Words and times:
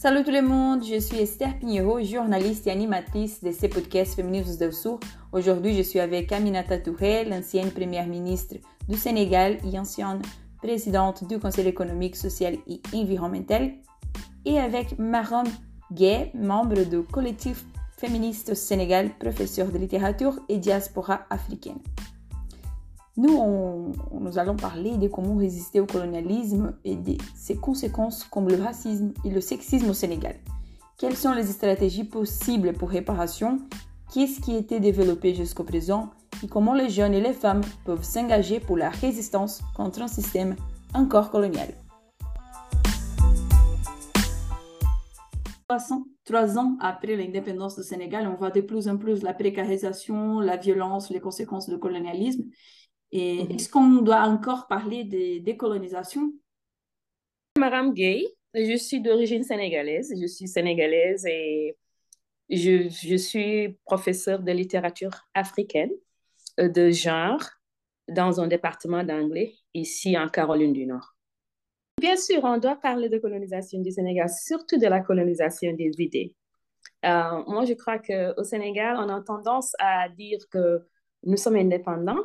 Salut 0.00 0.22
tout 0.22 0.30
le 0.30 0.42
monde, 0.42 0.84
je 0.84 1.00
suis 1.00 1.18
Esther 1.18 1.58
Pinheiro, 1.58 2.00
journaliste 2.04 2.68
et 2.68 2.70
animatrice 2.70 3.42
de 3.42 3.50
ces 3.50 3.68
podcasts 3.68 4.14
Féministes 4.14 4.60
del 4.60 4.72
Sur. 4.72 5.00
Aujourd'hui, 5.32 5.74
je 5.74 5.82
suis 5.82 5.98
avec 5.98 6.30
Aminata 6.30 6.78
Touré, 6.78 7.24
l'ancienne 7.24 7.72
première 7.72 8.06
ministre 8.06 8.58
du 8.88 8.96
Sénégal 8.96 9.58
et 9.64 9.76
ancienne 9.76 10.22
présidente 10.62 11.26
du 11.26 11.40
Conseil 11.40 11.66
économique, 11.66 12.14
social 12.14 12.58
et 12.68 12.80
environnemental, 12.94 13.72
et 14.44 14.60
avec 14.60 14.96
Marom 15.00 15.48
Gay, 15.90 16.30
membre 16.32 16.84
du 16.84 17.02
collectif 17.02 17.64
féministe 17.96 18.50
au 18.50 18.54
Sénégal, 18.54 19.10
professeur 19.18 19.66
de 19.72 19.78
littérature 19.78 20.38
et 20.48 20.58
diaspora 20.58 21.22
africaine. 21.28 21.80
Nous, 23.20 23.92
nous 24.20 24.38
allons 24.38 24.54
parler 24.54 24.96
de 24.96 25.08
comment 25.08 25.34
résister 25.34 25.80
au 25.80 25.86
colonialisme 25.86 26.76
et 26.84 26.94
de 26.94 27.16
ses 27.34 27.56
conséquences 27.56 28.22
comme 28.22 28.48
le 28.48 28.62
racisme 28.62 29.12
et 29.24 29.30
le 29.30 29.40
sexisme 29.40 29.90
au 29.90 29.92
Sénégal. 29.92 30.36
Quelles 30.96 31.16
sont 31.16 31.32
les 31.32 31.42
stratégies 31.42 32.04
possibles 32.04 32.74
pour 32.74 32.90
réparation? 32.90 33.58
Qu'est-ce 34.14 34.40
qui 34.40 34.54
a 34.54 34.58
été 34.58 34.78
développé 34.78 35.34
jusqu'au 35.34 35.64
présent? 35.64 36.10
Et 36.44 36.46
comment 36.46 36.74
les 36.74 36.88
jeunes 36.90 37.12
et 37.12 37.20
les 37.20 37.32
femmes 37.32 37.62
peuvent 37.84 38.04
s'engager 38.04 38.60
pour 38.60 38.76
la 38.76 38.90
résistance 38.90 39.62
contre 39.74 40.00
un 40.02 40.06
système 40.06 40.54
encore 40.94 41.32
colonial? 41.32 41.74
Trois 46.24 46.56
ans 46.56 46.76
après 46.80 47.16
l'indépendance 47.16 47.76
du 47.76 47.82
Sénégal, 47.82 48.28
on 48.28 48.36
voit 48.36 48.52
de 48.52 48.60
plus 48.60 48.86
en 48.86 48.96
plus 48.96 49.22
la 49.22 49.34
précarisation, 49.34 50.38
la 50.38 50.56
violence, 50.56 51.10
les 51.10 51.20
conséquences 51.20 51.68
du 51.68 51.80
colonialisme. 51.80 52.44
Et 53.12 53.44
mhm. 53.44 53.50
est-ce 53.52 53.68
qu'on 53.68 54.02
doit 54.02 54.22
encore 54.22 54.66
parler 54.66 55.04
de 55.04 55.38
décolonisation 55.38 56.32
Madame 57.58 57.92
Gay, 57.92 58.24
je 58.54 58.76
suis 58.76 59.00
d'origine 59.00 59.42
sénégalaise. 59.42 60.14
Je 60.20 60.26
suis 60.26 60.48
sénégalaise 60.48 61.26
et 61.26 61.76
je, 62.50 62.88
je 62.88 63.16
suis 63.16 63.76
professeure 63.84 64.40
de 64.40 64.52
littérature 64.52 65.26
africaine 65.34 65.90
euh, 66.60 66.68
de 66.68 66.90
genre 66.90 67.42
dans 68.08 68.40
un 68.40 68.46
département 68.46 69.04
d'anglais 69.04 69.54
ici 69.74 70.16
en 70.16 70.28
Caroline 70.28 70.72
du 70.72 70.86
Nord. 70.86 71.14
Bien 72.00 72.16
sûr, 72.16 72.40
on 72.44 72.58
doit 72.58 72.76
parler 72.76 73.08
de 73.08 73.18
colonisation 73.18 73.80
du 73.80 73.90
Sénégal, 73.90 74.28
surtout 74.30 74.78
de 74.78 74.86
la 74.86 75.00
colonisation 75.00 75.72
des 75.72 75.90
idées. 75.98 76.36
Euh, 77.04 77.42
moi, 77.46 77.64
je 77.64 77.74
crois 77.74 77.98
qu'au 77.98 78.44
Sénégal, 78.44 78.96
on 78.98 79.08
a 79.08 79.20
tendance 79.20 79.74
à 79.78 80.08
dire 80.08 80.38
que 80.50 80.86
nous 81.24 81.36
sommes 81.36 81.56
indépendants, 81.56 82.22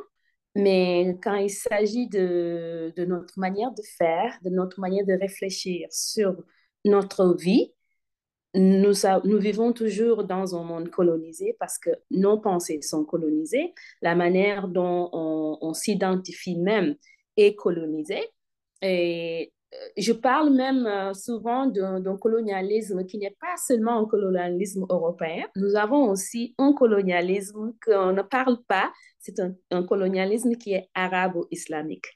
mais 0.54 1.18
quand 1.22 1.34
il 1.34 1.50
s'agit 1.50 2.08
de, 2.08 2.92
de, 2.96 3.04
notre 3.04 3.38
manière 3.38 3.72
de 3.72 3.82
faire, 3.98 4.38
de 4.42 4.50
notre 4.50 4.80
manière 4.80 5.04
de 5.04 5.14
réfléchir 5.14 5.88
sur 5.90 6.36
notre 6.84 7.34
vie, 7.36 7.72
nous, 8.54 8.92
nous 9.24 9.38
vivons 9.38 9.72
toujours 9.72 10.24
dans 10.24 10.54
un 10.56 10.62
monde 10.62 10.88
colonisé 10.88 11.56
parce 11.58 11.78
que 11.78 11.90
nos 12.10 12.38
pensées 12.38 12.80
sont 12.82 13.04
colonisées, 13.04 13.74
la 14.00 14.14
manière 14.14 14.68
dont 14.68 15.10
on, 15.12 15.74
s'identifie 15.74 16.56
même 16.56 16.94
est 17.36 17.56
colonisée. 17.56 18.22
Je 19.96 20.12
parle 20.12 20.50
même 20.54 20.86
euh, 20.86 21.14
souvent 21.14 21.66
d'un 21.66 22.16
colonialisme 22.16 23.04
qui 23.04 23.18
n'est 23.18 23.36
pas 23.40 23.56
seulement 23.56 23.98
un 23.98 24.06
colonialisme 24.06 24.86
européen. 24.88 25.44
Nous 25.56 25.76
avons 25.76 26.10
aussi 26.10 26.54
un 26.58 26.72
colonialisme 26.72 27.72
qu'on 27.84 28.12
ne 28.12 28.22
parle 28.22 28.62
pas, 28.66 28.92
c'est 29.18 29.40
un, 29.40 29.54
un, 29.70 29.82
colonialisme 29.84 30.54
qui 30.56 30.74
est 30.74 30.88
arabo-islamique. 30.94 32.06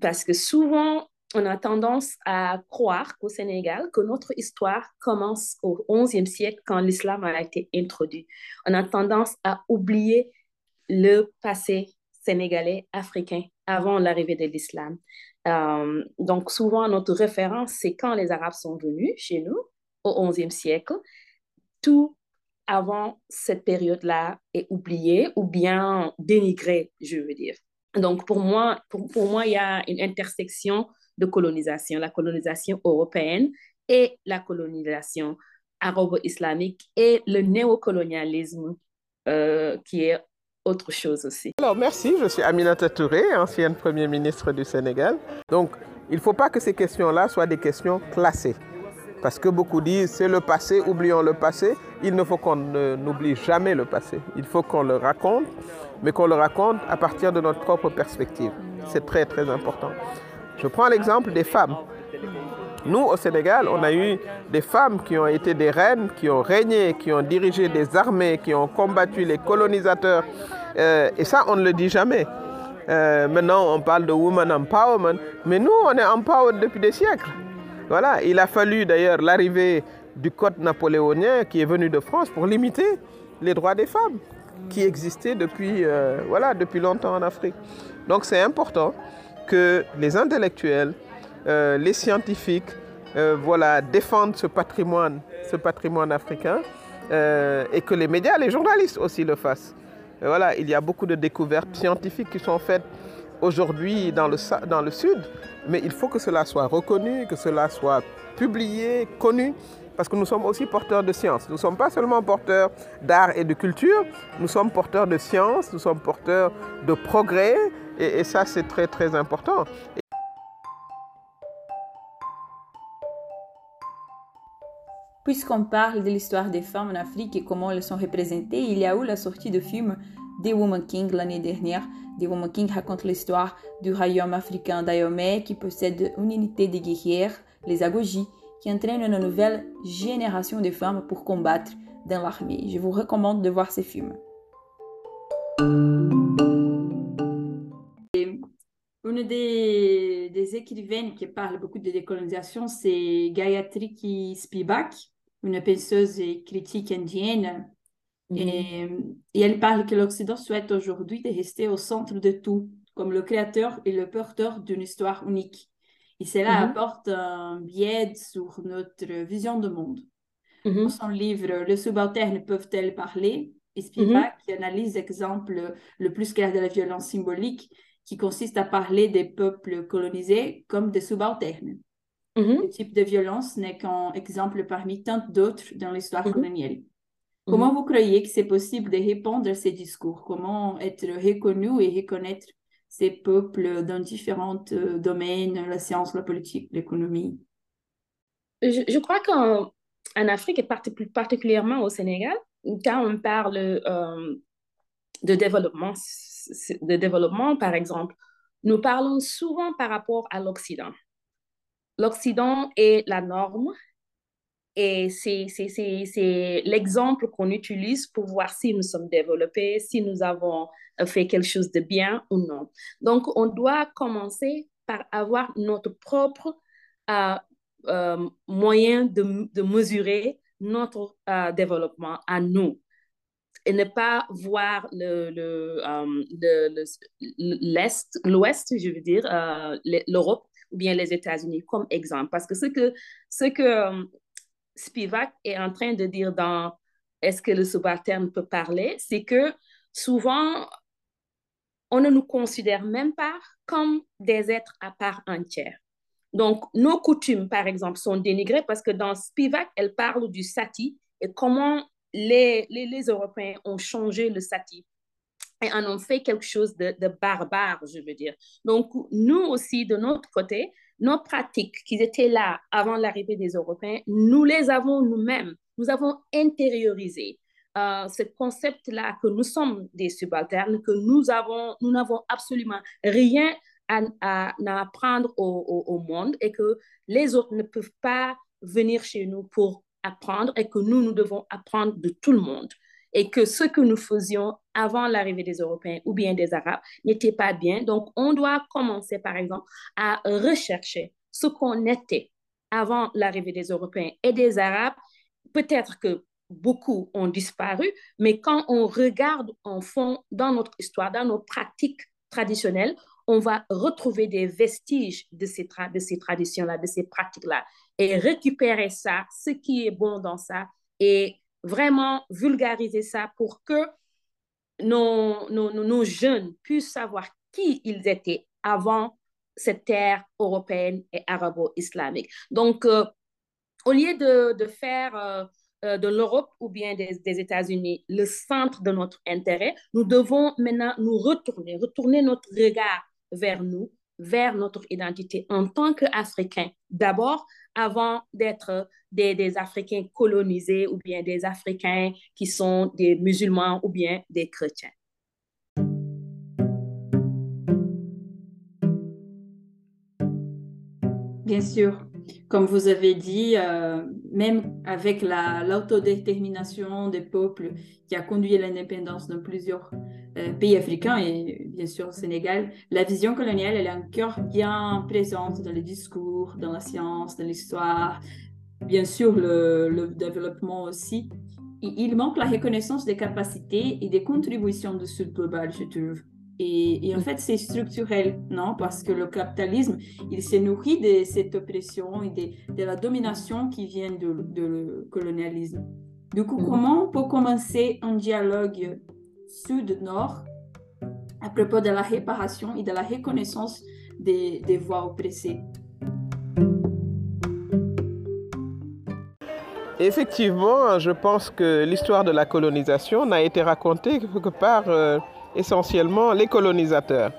Parce 0.00 0.24
que 0.24 0.32
souvent, 0.32 1.08
on 1.34 1.46
a 1.46 1.56
tendance 1.56 2.16
à 2.26 2.62
croire 2.68 3.16
qu'au 3.18 3.28
Sénégal, 3.28 3.90
que 3.92 4.00
notre 4.00 4.32
histoire 4.36 4.86
commence 5.00 5.56
au 5.62 5.84
XIe 5.88 6.26
siècle 6.26 6.60
quand 6.66 6.80
l'islam 6.80 7.24
a 7.24 7.40
été 7.40 7.68
introduit. 7.74 8.26
On 8.66 8.74
a 8.74 8.82
tendance 8.82 9.36
à 9.44 9.62
oublier 9.68 10.30
le 10.88 11.32
passé 11.40 11.88
sénégalais, 12.22 12.86
africain, 12.92 13.42
avant 13.66 13.98
l'arrivée 13.98 14.36
de 14.36 14.44
l'islam. 14.44 14.98
Euh, 15.48 16.04
donc, 16.18 16.50
souvent, 16.50 16.88
notre 16.88 17.14
référence, 17.14 17.72
c'est 17.72 17.94
quand 17.94 18.14
les 18.14 18.30
Arabes 18.30 18.52
sont 18.52 18.76
venus 18.76 19.12
chez 19.16 19.40
nous, 19.40 19.58
au 20.04 20.28
XIe 20.28 20.50
siècle. 20.50 20.94
Tout 21.80 22.16
avant 22.66 23.20
cette 23.28 23.64
période-là 23.64 24.38
est 24.54 24.66
oublié 24.70 25.28
ou 25.36 25.44
bien 25.44 26.12
dénigré, 26.18 26.92
je 27.00 27.18
veux 27.18 27.34
dire. 27.34 27.54
Donc, 27.94 28.26
pour 28.26 28.40
moi, 28.40 28.80
pour, 28.88 29.10
pour 29.10 29.28
moi, 29.28 29.46
il 29.46 29.52
y 29.52 29.56
a 29.56 29.82
une 29.88 30.00
intersection 30.00 30.88
de 31.18 31.26
colonisation, 31.26 31.98
la 31.98 32.10
colonisation 32.10 32.80
européenne 32.84 33.50
et 33.88 34.18
la 34.24 34.38
colonisation 34.38 35.36
arabo-islamique 35.80 36.88
et 36.96 37.22
le 37.26 37.42
néocolonialisme 37.42 38.76
euh, 39.28 39.76
qui 39.84 40.04
est 40.04 40.20
autre 40.64 40.90
chose 40.92 41.24
aussi. 41.24 41.52
Alors 41.58 41.76
merci, 41.76 42.14
je 42.20 42.26
suis 42.28 42.42
Aminata 42.42 42.88
Touré, 42.88 43.22
ancienne 43.36 43.74
Premier 43.74 44.06
ministre 44.08 44.52
du 44.52 44.64
Sénégal. 44.64 45.16
Donc 45.48 45.70
il 46.10 46.16
ne 46.16 46.20
faut 46.20 46.32
pas 46.32 46.50
que 46.50 46.60
ces 46.60 46.74
questions-là 46.74 47.28
soient 47.28 47.46
des 47.46 47.58
questions 47.58 48.00
classées. 48.12 48.56
Parce 49.22 49.38
que 49.38 49.48
beaucoup 49.48 49.80
disent 49.80 50.10
c'est 50.10 50.28
le 50.28 50.40
passé, 50.40 50.80
oublions 50.80 51.22
le 51.22 51.34
passé. 51.34 51.74
Il 52.02 52.14
ne 52.14 52.24
faut 52.24 52.36
qu'on 52.36 52.56
n'oublie 52.56 53.36
jamais 53.36 53.74
le 53.74 53.84
passé. 53.84 54.20
Il 54.36 54.44
faut 54.44 54.62
qu'on 54.62 54.82
le 54.82 54.96
raconte, 54.96 55.46
mais 56.02 56.12
qu'on 56.12 56.26
le 56.26 56.34
raconte 56.34 56.78
à 56.88 56.96
partir 56.96 57.32
de 57.32 57.40
notre 57.40 57.60
propre 57.60 57.88
perspective. 57.90 58.50
C'est 58.88 59.06
très 59.06 59.24
très 59.24 59.48
important. 59.48 59.90
Je 60.58 60.66
prends 60.66 60.88
l'exemple 60.88 61.32
des 61.32 61.44
femmes. 61.44 61.76
Nous, 62.84 63.04
au 63.04 63.16
Sénégal, 63.16 63.68
on 63.68 63.82
a 63.82 63.92
eu 63.92 64.18
des 64.50 64.60
femmes 64.60 65.00
qui 65.02 65.16
ont 65.16 65.26
été 65.26 65.54
des 65.54 65.70
reines, 65.70 66.08
qui 66.16 66.28
ont 66.28 66.42
régné, 66.42 66.94
qui 66.98 67.12
ont 67.12 67.22
dirigé 67.22 67.68
des 67.68 67.96
armées, 67.96 68.40
qui 68.42 68.54
ont 68.54 68.66
combattu 68.66 69.24
les 69.24 69.38
colonisateurs. 69.38 70.24
Euh, 70.76 71.10
et 71.16 71.24
ça, 71.24 71.44
on 71.46 71.56
ne 71.56 71.62
le 71.62 71.72
dit 71.72 71.88
jamais. 71.88 72.26
Euh, 72.88 73.28
maintenant, 73.28 73.74
on 73.74 73.80
parle 73.80 74.06
de 74.06 74.12
woman 74.12 74.50
empowerment, 74.50 75.18
mais 75.46 75.58
nous, 75.58 75.70
on 75.84 75.92
est 75.92 76.04
empowered 76.04 76.58
depuis 76.60 76.80
des 76.80 76.92
siècles. 76.92 77.30
Voilà, 77.88 78.22
il 78.22 78.38
a 78.38 78.46
fallu 78.46 78.84
d'ailleurs 78.84 79.18
l'arrivée 79.20 79.84
du 80.16 80.30
code 80.30 80.58
napoléonien 80.58 81.44
qui 81.44 81.60
est 81.60 81.64
venu 81.64 81.88
de 81.88 82.00
France 82.00 82.28
pour 82.30 82.46
limiter 82.46 82.98
les 83.40 83.54
droits 83.54 83.74
des 83.74 83.86
femmes 83.86 84.18
qui 84.68 84.82
existaient 84.82 85.34
depuis, 85.34 85.84
euh, 85.84 86.18
voilà, 86.28 86.54
depuis 86.54 86.80
longtemps 86.80 87.14
en 87.14 87.22
Afrique. 87.22 87.54
Donc 88.08 88.24
c'est 88.24 88.40
important 88.40 88.94
que 89.46 89.84
les 89.98 90.16
intellectuels, 90.16 90.94
euh, 91.46 91.76
les 91.78 91.92
scientifiques 91.92 92.70
euh, 93.16 93.36
voilà, 93.42 93.80
défendent 93.80 94.36
ce 94.36 94.46
patrimoine, 94.46 95.20
ce 95.50 95.56
patrimoine 95.56 96.12
africain 96.12 96.60
euh, 97.10 97.64
et 97.72 97.80
que 97.80 97.94
les 97.94 98.08
médias, 98.08 98.38
les 98.38 98.50
journalistes 98.50 98.98
aussi 98.98 99.24
le 99.24 99.34
fassent. 99.34 99.74
voilà, 100.20 100.56
il 100.56 100.68
y 100.68 100.74
a 100.74 100.80
beaucoup 100.80 101.06
de 101.06 101.14
découvertes 101.14 101.74
scientifiques 101.74 102.30
qui 102.30 102.38
sont 102.38 102.58
faites 102.58 102.84
aujourd'hui 103.40 104.12
dans 104.12 104.28
le, 104.28 104.36
dans 104.66 104.80
le 104.80 104.90
Sud, 104.90 105.18
mais 105.68 105.80
il 105.84 105.90
faut 105.90 106.08
que 106.08 106.18
cela 106.20 106.44
soit 106.44 106.66
reconnu, 106.66 107.26
que 107.26 107.36
cela 107.36 107.68
soit 107.68 108.02
publié, 108.36 109.08
connu, 109.18 109.52
parce 109.96 110.08
que 110.08 110.16
nous 110.16 110.24
sommes 110.24 110.46
aussi 110.46 110.64
porteurs 110.64 111.02
de 111.02 111.12
science. 111.12 111.48
Nous 111.48 111.56
ne 111.56 111.60
sommes 111.60 111.76
pas 111.76 111.90
seulement 111.90 112.22
porteurs 112.22 112.70
d'art 113.02 113.36
et 113.36 113.44
de 113.44 113.54
culture, 113.54 114.04
nous 114.38 114.48
sommes 114.48 114.70
porteurs 114.70 115.06
de 115.06 115.18
science, 115.18 115.72
nous 115.72 115.80
sommes 115.80 116.00
porteurs 116.00 116.52
de 116.86 116.94
progrès, 116.94 117.56
et 117.98 118.24
ça 118.24 118.46
c'est 118.46 118.66
très 118.66 118.86
très 118.86 119.14
important. 119.14 119.64
Puisqu'on 125.24 125.62
parle 125.62 126.02
de 126.02 126.10
l'histoire 126.10 126.50
des 126.50 126.62
femmes 126.62 126.90
en 126.90 126.96
Afrique 126.98 127.36
et 127.36 127.44
comment 127.44 127.70
elles 127.70 127.84
sont 127.84 127.96
représentées, 127.96 128.58
il 128.58 128.78
y 128.78 128.86
a 128.86 128.96
eu 128.96 129.04
la 129.04 129.14
sortie 129.14 129.52
de 129.52 129.60
film 129.60 129.96
The 130.42 130.52
Woman 130.52 130.84
King 130.84 131.12
l'année 131.12 131.38
dernière. 131.38 131.86
The 132.20 132.26
Woman 132.26 132.50
King 132.50 132.68
raconte 132.68 133.04
l'histoire 133.04 133.56
du 133.82 133.94
royaume 133.94 134.34
africain 134.34 134.82
d'Ayomé 134.82 135.44
qui 135.44 135.54
possède 135.54 136.12
une 136.18 136.32
unité 136.32 136.66
de 136.66 136.78
guerrières, 136.78 137.40
les 137.68 137.84
Agoji, 137.84 138.26
qui 138.60 138.72
entraînent 138.72 139.02
une 139.02 139.18
nouvelle 139.18 139.64
génération 139.84 140.60
de 140.60 140.72
femmes 140.72 141.06
pour 141.06 141.24
combattre 141.24 141.70
dans 142.06 142.20
l'armée. 142.20 142.64
Je 142.68 142.80
vous 142.80 142.90
recommande 142.90 143.42
de 143.42 143.50
voir 143.50 143.70
ces 143.70 143.84
films. 143.84 144.16
Une 149.04 149.22
des, 149.24 150.30
des, 150.30 150.56
écrivaines 150.56 151.14
qui 151.14 151.26
parle 151.26 151.60
beaucoup 151.60 151.78
de 151.78 151.90
décolonisation, 151.90 152.66
c'est 152.66 153.30
Gayatri 153.32 154.34
Spivak 154.36 155.11
une 155.42 155.62
penseuse 155.62 156.20
et 156.20 156.42
critique 156.44 156.92
indienne. 156.92 157.68
Mm 158.30 158.36
-hmm. 158.36 158.48
et, 158.48 158.88
et, 159.34 159.40
elle 159.40 159.58
parle 159.60 159.84
que 159.86 159.94
l'Occident 159.94 160.36
souhaite 160.36 160.70
aujourd'hui 160.72 161.20
de 161.22 161.30
rester 161.30 161.68
au 161.68 161.76
centre 161.76 162.18
de 162.26 162.32
tout, 162.44 162.70
comme 162.94 163.12
le 163.12 163.22
créateur 163.22 163.80
et 163.84 163.92
le 163.92 164.08
porteur 164.08 164.60
d'une 164.60 164.82
histoire 164.82 165.28
unique. 165.28 165.70
Et 166.20 166.24
cela 166.24 166.52
mm 166.52 166.58
-hmm. 166.58 166.70
apporte 166.70 167.08
un 167.08 167.60
biais 167.60 168.14
sur 168.14 168.48
notre 168.64 169.12
vision 169.32 169.58
du 169.64 169.70
monde. 169.78 170.00
Mm 170.64 170.70
-hmm. 170.70 170.82
Dans 170.82 170.96
son 171.00 171.08
livre 171.24 171.52
Les 171.68 171.80
subalternes 171.84 172.44
peuvent-elles 172.50 172.94
parler? 172.94 173.36
Spivak 173.80 174.34
qui 174.44 174.52
analyse 174.52 174.94
l'exemple 174.94 175.74
le 175.98 176.12
plus 176.12 176.32
clair 176.34 176.52
de 176.52 176.58
la 176.58 176.68
violence 176.68 177.06
symbolique 177.10 177.70
qui 178.04 178.16
consiste 178.16 178.56
à 178.58 178.64
parler 178.64 179.08
des 179.08 179.24
peuples 179.24 179.86
colonisés 179.86 180.64
comme 180.68 180.90
des 180.90 181.00
subalternes. 181.00 181.78
Mm-hmm. 182.36 182.62
Ce 182.62 182.66
type 182.68 182.94
de 182.94 183.02
violence 183.02 183.56
n'est 183.56 183.76
qu'un 183.76 184.12
exemple 184.12 184.64
parmi 184.66 185.02
tant 185.02 185.22
d'autres 185.28 185.64
dans 185.76 185.92
l'histoire 185.92 186.26
mm-hmm. 186.26 186.32
coloniale. 186.32 186.82
Comment 187.46 187.74
vous 187.74 187.84
croyez 187.84 188.22
que 188.22 188.28
c'est 188.28 188.44
possible 188.44 188.90
de 188.90 188.98
répondre 188.98 189.50
à 189.50 189.54
ces 189.54 189.72
discours? 189.72 190.22
Comment 190.24 190.78
être 190.78 191.06
reconnu 191.06 191.82
et 191.82 191.88
reconnaître 192.00 192.46
ces 192.88 193.10
peuples 193.10 193.84
dans 193.84 193.98
différents 193.98 194.64
euh, 194.72 194.98
domaines, 194.98 195.68
la 195.68 195.78
science, 195.80 196.14
la 196.14 196.22
politique, 196.22 196.68
l'économie? 196.72 197.40
Je, 198.62 198.98
crois 199.00 199.18
qu'en 199.20 199.72
Afrique 200.14 200.60
et 200.60 200.90
plus 200.94 201.08
particulièrement 201.08 201.82
au 201.82 201.88
Sénégal, 201.88 202.36
quand 202.84 203.04
on 203.04 203.18
parle 203.18 203.56
euh, 203.56 204.36
de 205.24 205.34
développement, 205.34 205.94
de 206.82 206.96
développement, 206.96 207.56
par 207.56 207.74
exemple, 207.74 208.14
nous 208.62 208.80
parlons 208.80 209.18
souvent 209.18 209.72
par 209.72 209.90
rapport 209.90 210.28
à 210.30 210.38
l'Occident. 210.38 210.92
L'Occident 211.98 212.70
est 212.76 213.06
la 213.08 213.20
norme 213.20 213.72
et 214.74 215.10
c'est 215.10 215.46
l'exemple 216.64 217.28
qu'on 217.28 217.50
utilise 217.50 218.06
pour 218.06 218.26
voir 218.26 218.50
si 218.50 218.72
nous 218.72 218.82
sommes 218.82 219.08
développés, 219.08 219.78
si 219.78 220.00
nous 220.00 220.22
avons 220.22 220.68
fait 221.06 221.26
quelque 221.26 221.46
chose 221.46 221.70
de 221.72 221.80
bien 221.80 222.24
ou 222.30 222.38
non. 222.38 222.70
Donc, 223.00 223.24
on 223.36 223.46
doit 223.46 223.86
commencer 223.94 224.68
par 224.86 225.04
avoir 225.12 225.52
notre 225.56 225.90
propre 225.90 226.56
euh, 227.10 227.36
euh, 227.88 228.28
moyen 228.46 229.04
de, 229.04 229.48
de, 229.52 229.62
mesurer 229.62 230.38
notre 230.60 231.16
euh, 231.28 231.52
développement 231.52 232.20
à 232.26 232.40
nous 232.40 232.80
et 233.64 233.72
ne 233.72 233.84
pas 233.84 234.26
voir 234.30 234.88
le, 234.92 235.30
le, 235.30 235.80
l'Est, 237.38 238.18
l'Ouest, 238.24 238.74
je 238.78 238.88
veux 238.90 239.00
dire, 239.00 239.22
l'Europe 240.08 240.46
ou 240.72 240.76
bien 240.76 240.94
les 240.94 241.12
États-Unis 241.12 241.62
comme 241.66 241.86
exemple. 241.90 242.30
Parce 242.30 242.46
que 242.46 242.54
ce 242.54 242.66
que, 242.66 242.92
ce 243.28 243.44
que 243.44 244.08
Spivak 244.74 245.32
est 245.44 245.58
en 245.58 245.72
train 245.72 245.94
de 245.94 246.06
dire 246.06 246.32
dans 246.32 246.72
Est-ce 247.20 247.42
que 247.42 247.52
le 247.52 247.64
subalterne 247.64 248.32
peut 248.32 248.46
parler? 248.46 248.96
C'est 248.98 249.24
que 249.24 249.52
souvent, 249.92 250.68
on 251.90 252.00
ne 252.00 252.10
nous 252.10 252.24
considère 252.24 252.82
même 252.82 253.14
pas 253.14 253.38
comme 253.66 254.00
des 254.18 254.50
êtres 254.50 254.72
à 254.80 254.90
part 254.90 255.22
entière. 255.26 255.78
Donc, 256.32 256.64
nos 256.74 256.98
coutumes, 256.98 257.48
par 257.48 257.66
exemple, 257.66 257.98
sont 257.98 258.16
dénigrées 258.16 258.64
parce 258.66 258.80
que 258.80 258.90
dans 258.90 259.14
Spivak, 259.14 259.68
elle 259.76 259.94
parle 259.94 260.30
du 260.30 260.42
sati 260.42 260.98
et 261.20 261.30
comment 261.32 261.86
les, 262.14 262.66
les, 262.70 262.86
les 262.86 263.02
Européens 263.04 263.54
ont 263.64 263.78
changé 263.78 264.30
le 264.30 264.40
sati 264.40 264.86
et 265.62 265.72
en 265.72 265.84
ont 265.84 265.98
fait 265.98 266.22
quelque 266.22 266.44
chose 266.44 266.76
de, 266.76 266.94
barbare, 267.20 267.80
je 267.86 268.00
veux 268.00 268.14
dire. 268.14 268.34
Donc, 268.64 268.90
nous 269.10 269.40
aussi, 269.40 269.86
de 269.86 269.96
notre 269.96 270.28
côté, 270.30 270.72
nos 270.98 271.18
pratiques 271.18 271.82
qui 271.84 271.96
étaient 271.96 272.28
là 272.28 272.60
avant 272.70 272.96
l'arrivée 272.96 273.36
des 273.36 273.50
Européens, 273.50 274.00
nous 274.06 274.44
les 274.44 274.70
avons 274.70 275.02
nous-mêmes, 275.02 275.54
nous 275.78 275.90
avons 275.90 276.16
intériorisé 276.34 277.38
euh, 277.78 278.06
ce 278.08 278.22
concept-là 278.22 279.16
que 279.22 279.28
nous 279.28 279.42
sommes 279.42 279.88
des 279.94 280.10
subalternes, 280.10 280.82
que 280.82 280.92
nous 280.92 281.30
avons, 281.30 281.74
nous 281.80 281.90
n'avons 281.90 282.20
absolument 282.28 282.80
rien 283.02 283.50
à, 283.88 284.54
apprendre 284.80 285.32
au, 285.36 285.98
monde 286.08 286.36
et 286.40 286.52
que 286.52 286.78
les 287.08 287.34
autres 287.34 287.54
ne 287.54 287.62
peuvent 287.62 287.92
pas 288.00 288.36
venir 288.62 289.04
chez 289.04 289.26
nous 289.26 289.42
pour 289.42 289.84
apprendre 290.02 290.52
et 290.56 290.68
que 290.68 290.78
nous, 290.78 291.02
nous 291.02 291.12
devons 291.12 291.44
apprendre 291.50 291.94
de 291.96 292.08
tout 292.08 292.32
le 292.32 292.40
monde 292.40 292.72
et 293.12 293.30
que 293.30 293.44
ce 293.44 293.64
que 293.64 293.80
nous 293.80 293.96
faisions 293.96 294.54
avant 294.74 295.06
l'arrivée 295.06 295.42
des 295.42 295.58
Européens 295.58 296.00
ou 296.04 296.14
bien 296.14 296.34
des 296.34 296.54
Arabes 296.54 296.80
n'était 297.04 297.32
pas 297.32 297.52
bien. 297.52 297.82
Donc, 297.82 298.08
on 298.16 298.32
doit 298.32 298.64
commencer, 298.70 299.18
par 299.18 299.36
exemple, 299.36 299.64
à 299.96 300.20
rechercher 300.24 301.12
ce 301.30 301.46
qu'on 301.46 301.86
était 301.86 302.30
avant 302.70 303.10
l'arrivée 303.14 303.52
des 303.52 303.68
Européens 303.68 304.10
et 304.22 304.32
des 304.32 304.58
Arabes. 304.58 304.94
Peut-être 305.52 305.98
que 305.98 306.24
beaucoup 306.48 307.10
ont 307.14 307.28
disparu, 307.28 307.90
mais 308.18 308.40
quand 308.40 308.64
on 308.68 308.86
regarde 308.86 309.50
en 309.64 309.80
fond 309.80 310.22
dans 310.30 310.52
notre 310.52 310.72
histoire, 310.78 311.10
dans 311.10 311.24
nos 311.24 311.38
pratiques 311.38 312.00
traditionnelles, 312.30 312.96
on 313.26 313.38
va 313.38 313.64
retrouver 313.70 314.26
des 314.26 314.46
vestiges 314.46 315.26
de 315.32 315.46
ces, 315.46 315.68
ces 315.98 316.18
traditions-là, 316.18 316.78
de 316.78 316.86
ces 316.86 317.04
pratiques-là, 317.04 317.64
et 317.98 318.16
récupérer 318.16 318.90
ça, 318.90 319.24
ce 319.30 319.50
qui 319.50 319.86
est 319.86 319.90
bon 319.90 320.18
dans 320.18 320.36
ça, 320.36 320.66
et 320.98 321.36
vraiment 321.62 322.24
vulgariser 322.30 323.02
ça 323.02 323.32
pour 323.36 323.62
que 323.64 323.86
nos, 324.80 325.48
nos, 325.50 326.04
jeunes 326.04 326.54
puissent 326.62 326.92
savoir 326.92 327.28
qui 327.52 327.80
ils 327.84 328.06
étaient 328.08 328.46
avant 328.62 329.18
cette 329.56 329.84
terre 329.84 330.24
européenne 330.38 331.04
et 331.12 331.22
arabo-islamique. 331.26 332.30
Donc, 332.50 332.84
euh, 332.84 333.04
au 333.84 333.92
lieu 333.92 334.16
de, 334.16 334.52
de 334.56 334.66
faire 334.66 335.14
euh, 335.14 335.44
euh, 335.84 335.98
de 335.98 336.08
l'Europe 336.08 336.50
ou 336.60 336.68
bien 336.68 336.94
des 336.94 337.20
États-Unis 337.24 338.04
le 338.08 338.24
centre 338.24 338.82
de 338.82 338.92
notre 338.92 339.20
intérêt, 339.26 339.74
nous 339.94 340.04
devons 340.04 340.54
maintenant 340.58 340.94
nous 340.98 341.18
retourner, 341.18 341.76
retourner 341.76 342.22
notre 342.22 342.48
regard 342.50 343.02
vers 343.32 343.62
nous, 343.62 343.90
vers 344.22 344.54
notre 344.54 344.82
identité 344.88 345.46
en 345.48 345.66
tant 345.66 345.94
qu'Africains. 345.94 346.70
D'abord, 346.90 347.46
avant 347.74 348.22
d'être 348.32 348.88
des, 349.10 349.58
Africains 349.58 350.04
colonisés 350.14 350.86
ou 350.86 350.98
bien 351.04 351.22
des 351.22 351.44
Africains 351.44 352.12
qui 352.34 352.46
sont 352.46 352.92
des 352.94 353.16
musulmans 353.16 353.80
ou 353.82 353.88
bien 353.88 354.22
des 354.30 354.48
chrétiens. 354.48 354.90
Bien 361.44 361.60
sûr, 361.60 362.06
comme 362.48 362.66
vous 362.66 362.86
avez 362.86 363.14
dit, 363.14 363.56
euh, 363.56 364.02
même 364.30 364.80
avec 364.86 365.22
l'autodétermination 365.22 367.08
des 367.08 367.20
peuples 367.20 367.72
qui 368.06 368.14
a 368.14 368.22
conduit 368.22 368.56
à 368.56 368.60
l'indépendance 368.60 369.26
dans 369.26 369.42
plusieurs 369.42 369.90
pays 370.50 370.76
africains 370.76 371.18
et 371.18 371.66
bien 371.68 371.86
sûr 371.86 372.08
au 372.08 372.12
Sénégal, 372.12 372.70
la 372.90 373.04
vision 373.04 373.34
coloniale 373.34 373.74
elle 373.76 373.86
est 373.86 373.90
encore 373.90 374.40
bien 374.40 375.04
présente 375.08 375.62
dans 375.62 375.72
les 375.72 375.82
discours, 375.82 376.54
dans 376.58 376.72
la 376.72 376.80
science, 376.80 377.36
dans 377.36 377.44
l'histoire, 377.44 378.20
bien 378.86 379.04
sûr 379.04 379.32
le, 379.34 379.88
le, 379.88 380.08
développement 380.08 380.84
aussi. 380.84 381.28
Il 381.82 382.14
manque 382.16 382.36
la 382.36 382.44
reconnaissance 382.44 383.04
des 383.04 383.16
capacités 383.16 383.98
et 384.00 384.08
des 384.08 384.22
contributions 384.22 384.94
du 384.94 385.06
Sud 385.06 385.32
global, 385.32 385.72
je 385.72 385.84
trouve. 385.84 386.22
Et, 386.58 387.12
en 387.16 387.20
fait, 387.20 387.40
c'est 387.40 387.56
structurel, 387.56 388.40
non? 388.50 388.74
Parce 388.78 389.02
que 389.02 389.10
le 389.10 389.26
capitalisme, 389.26 389.98
il 390.30 390.42
s'est 390.42 390.60
nourri 390.60 391.00
de 391.00 391.24
cette 391.24 391.54
oppression 391.56 392.22
et 392.22 392.30
de, 392.30 392.72
de 392.72 392.84
la 392.84 392.94
domination 392.94 393.68
qui 393.68 393.86
vient 393.86 394.12
de, 394.12 394.32
de 394.48 394.62
le 394.62 395.08
colonialisme. 395.10 395.84
Du 396.34 396.44
coup, 396.44 396.58
comment 396.58 397.04
on 397.04 397.08
peut 397.08 397.28
commencer 397.28 397.98
un 398.02 398.14
dialogue 398.14 399.00
sud-nord 399.52 400.44
à 401.42 401.50
propos 401.50 401.80
de 401.80 401.90
la 401.90 402.02
réparation 402.02 402.74
et 402.76 402.82
de 402.82 402.92
la 402.92 403.02
reconnaissance 403.02 403.82
des, 404.18 404.60
des 404.60 404.78
voix 404.78 405.04
oppressées 405.04 405.60
Effectivement, 409.98 410.98
je 410.98 411.10
pense 411.10 411.50
que 411.50 411.84
l'histoire 411.84 412.24
de 412.24 412.32
la 412.32 412.44
colonisation 412.44 413.26
n'a 413.26 413.42
été 413.42 413.62
racontée 413.62 414.18
quelque 414.18 414.48
part 414.48 414.84
euh, 414.88 415.18
essentiellement 415.54 416.32
les 416.32 416.46
colonisateurs. 416.46 417.30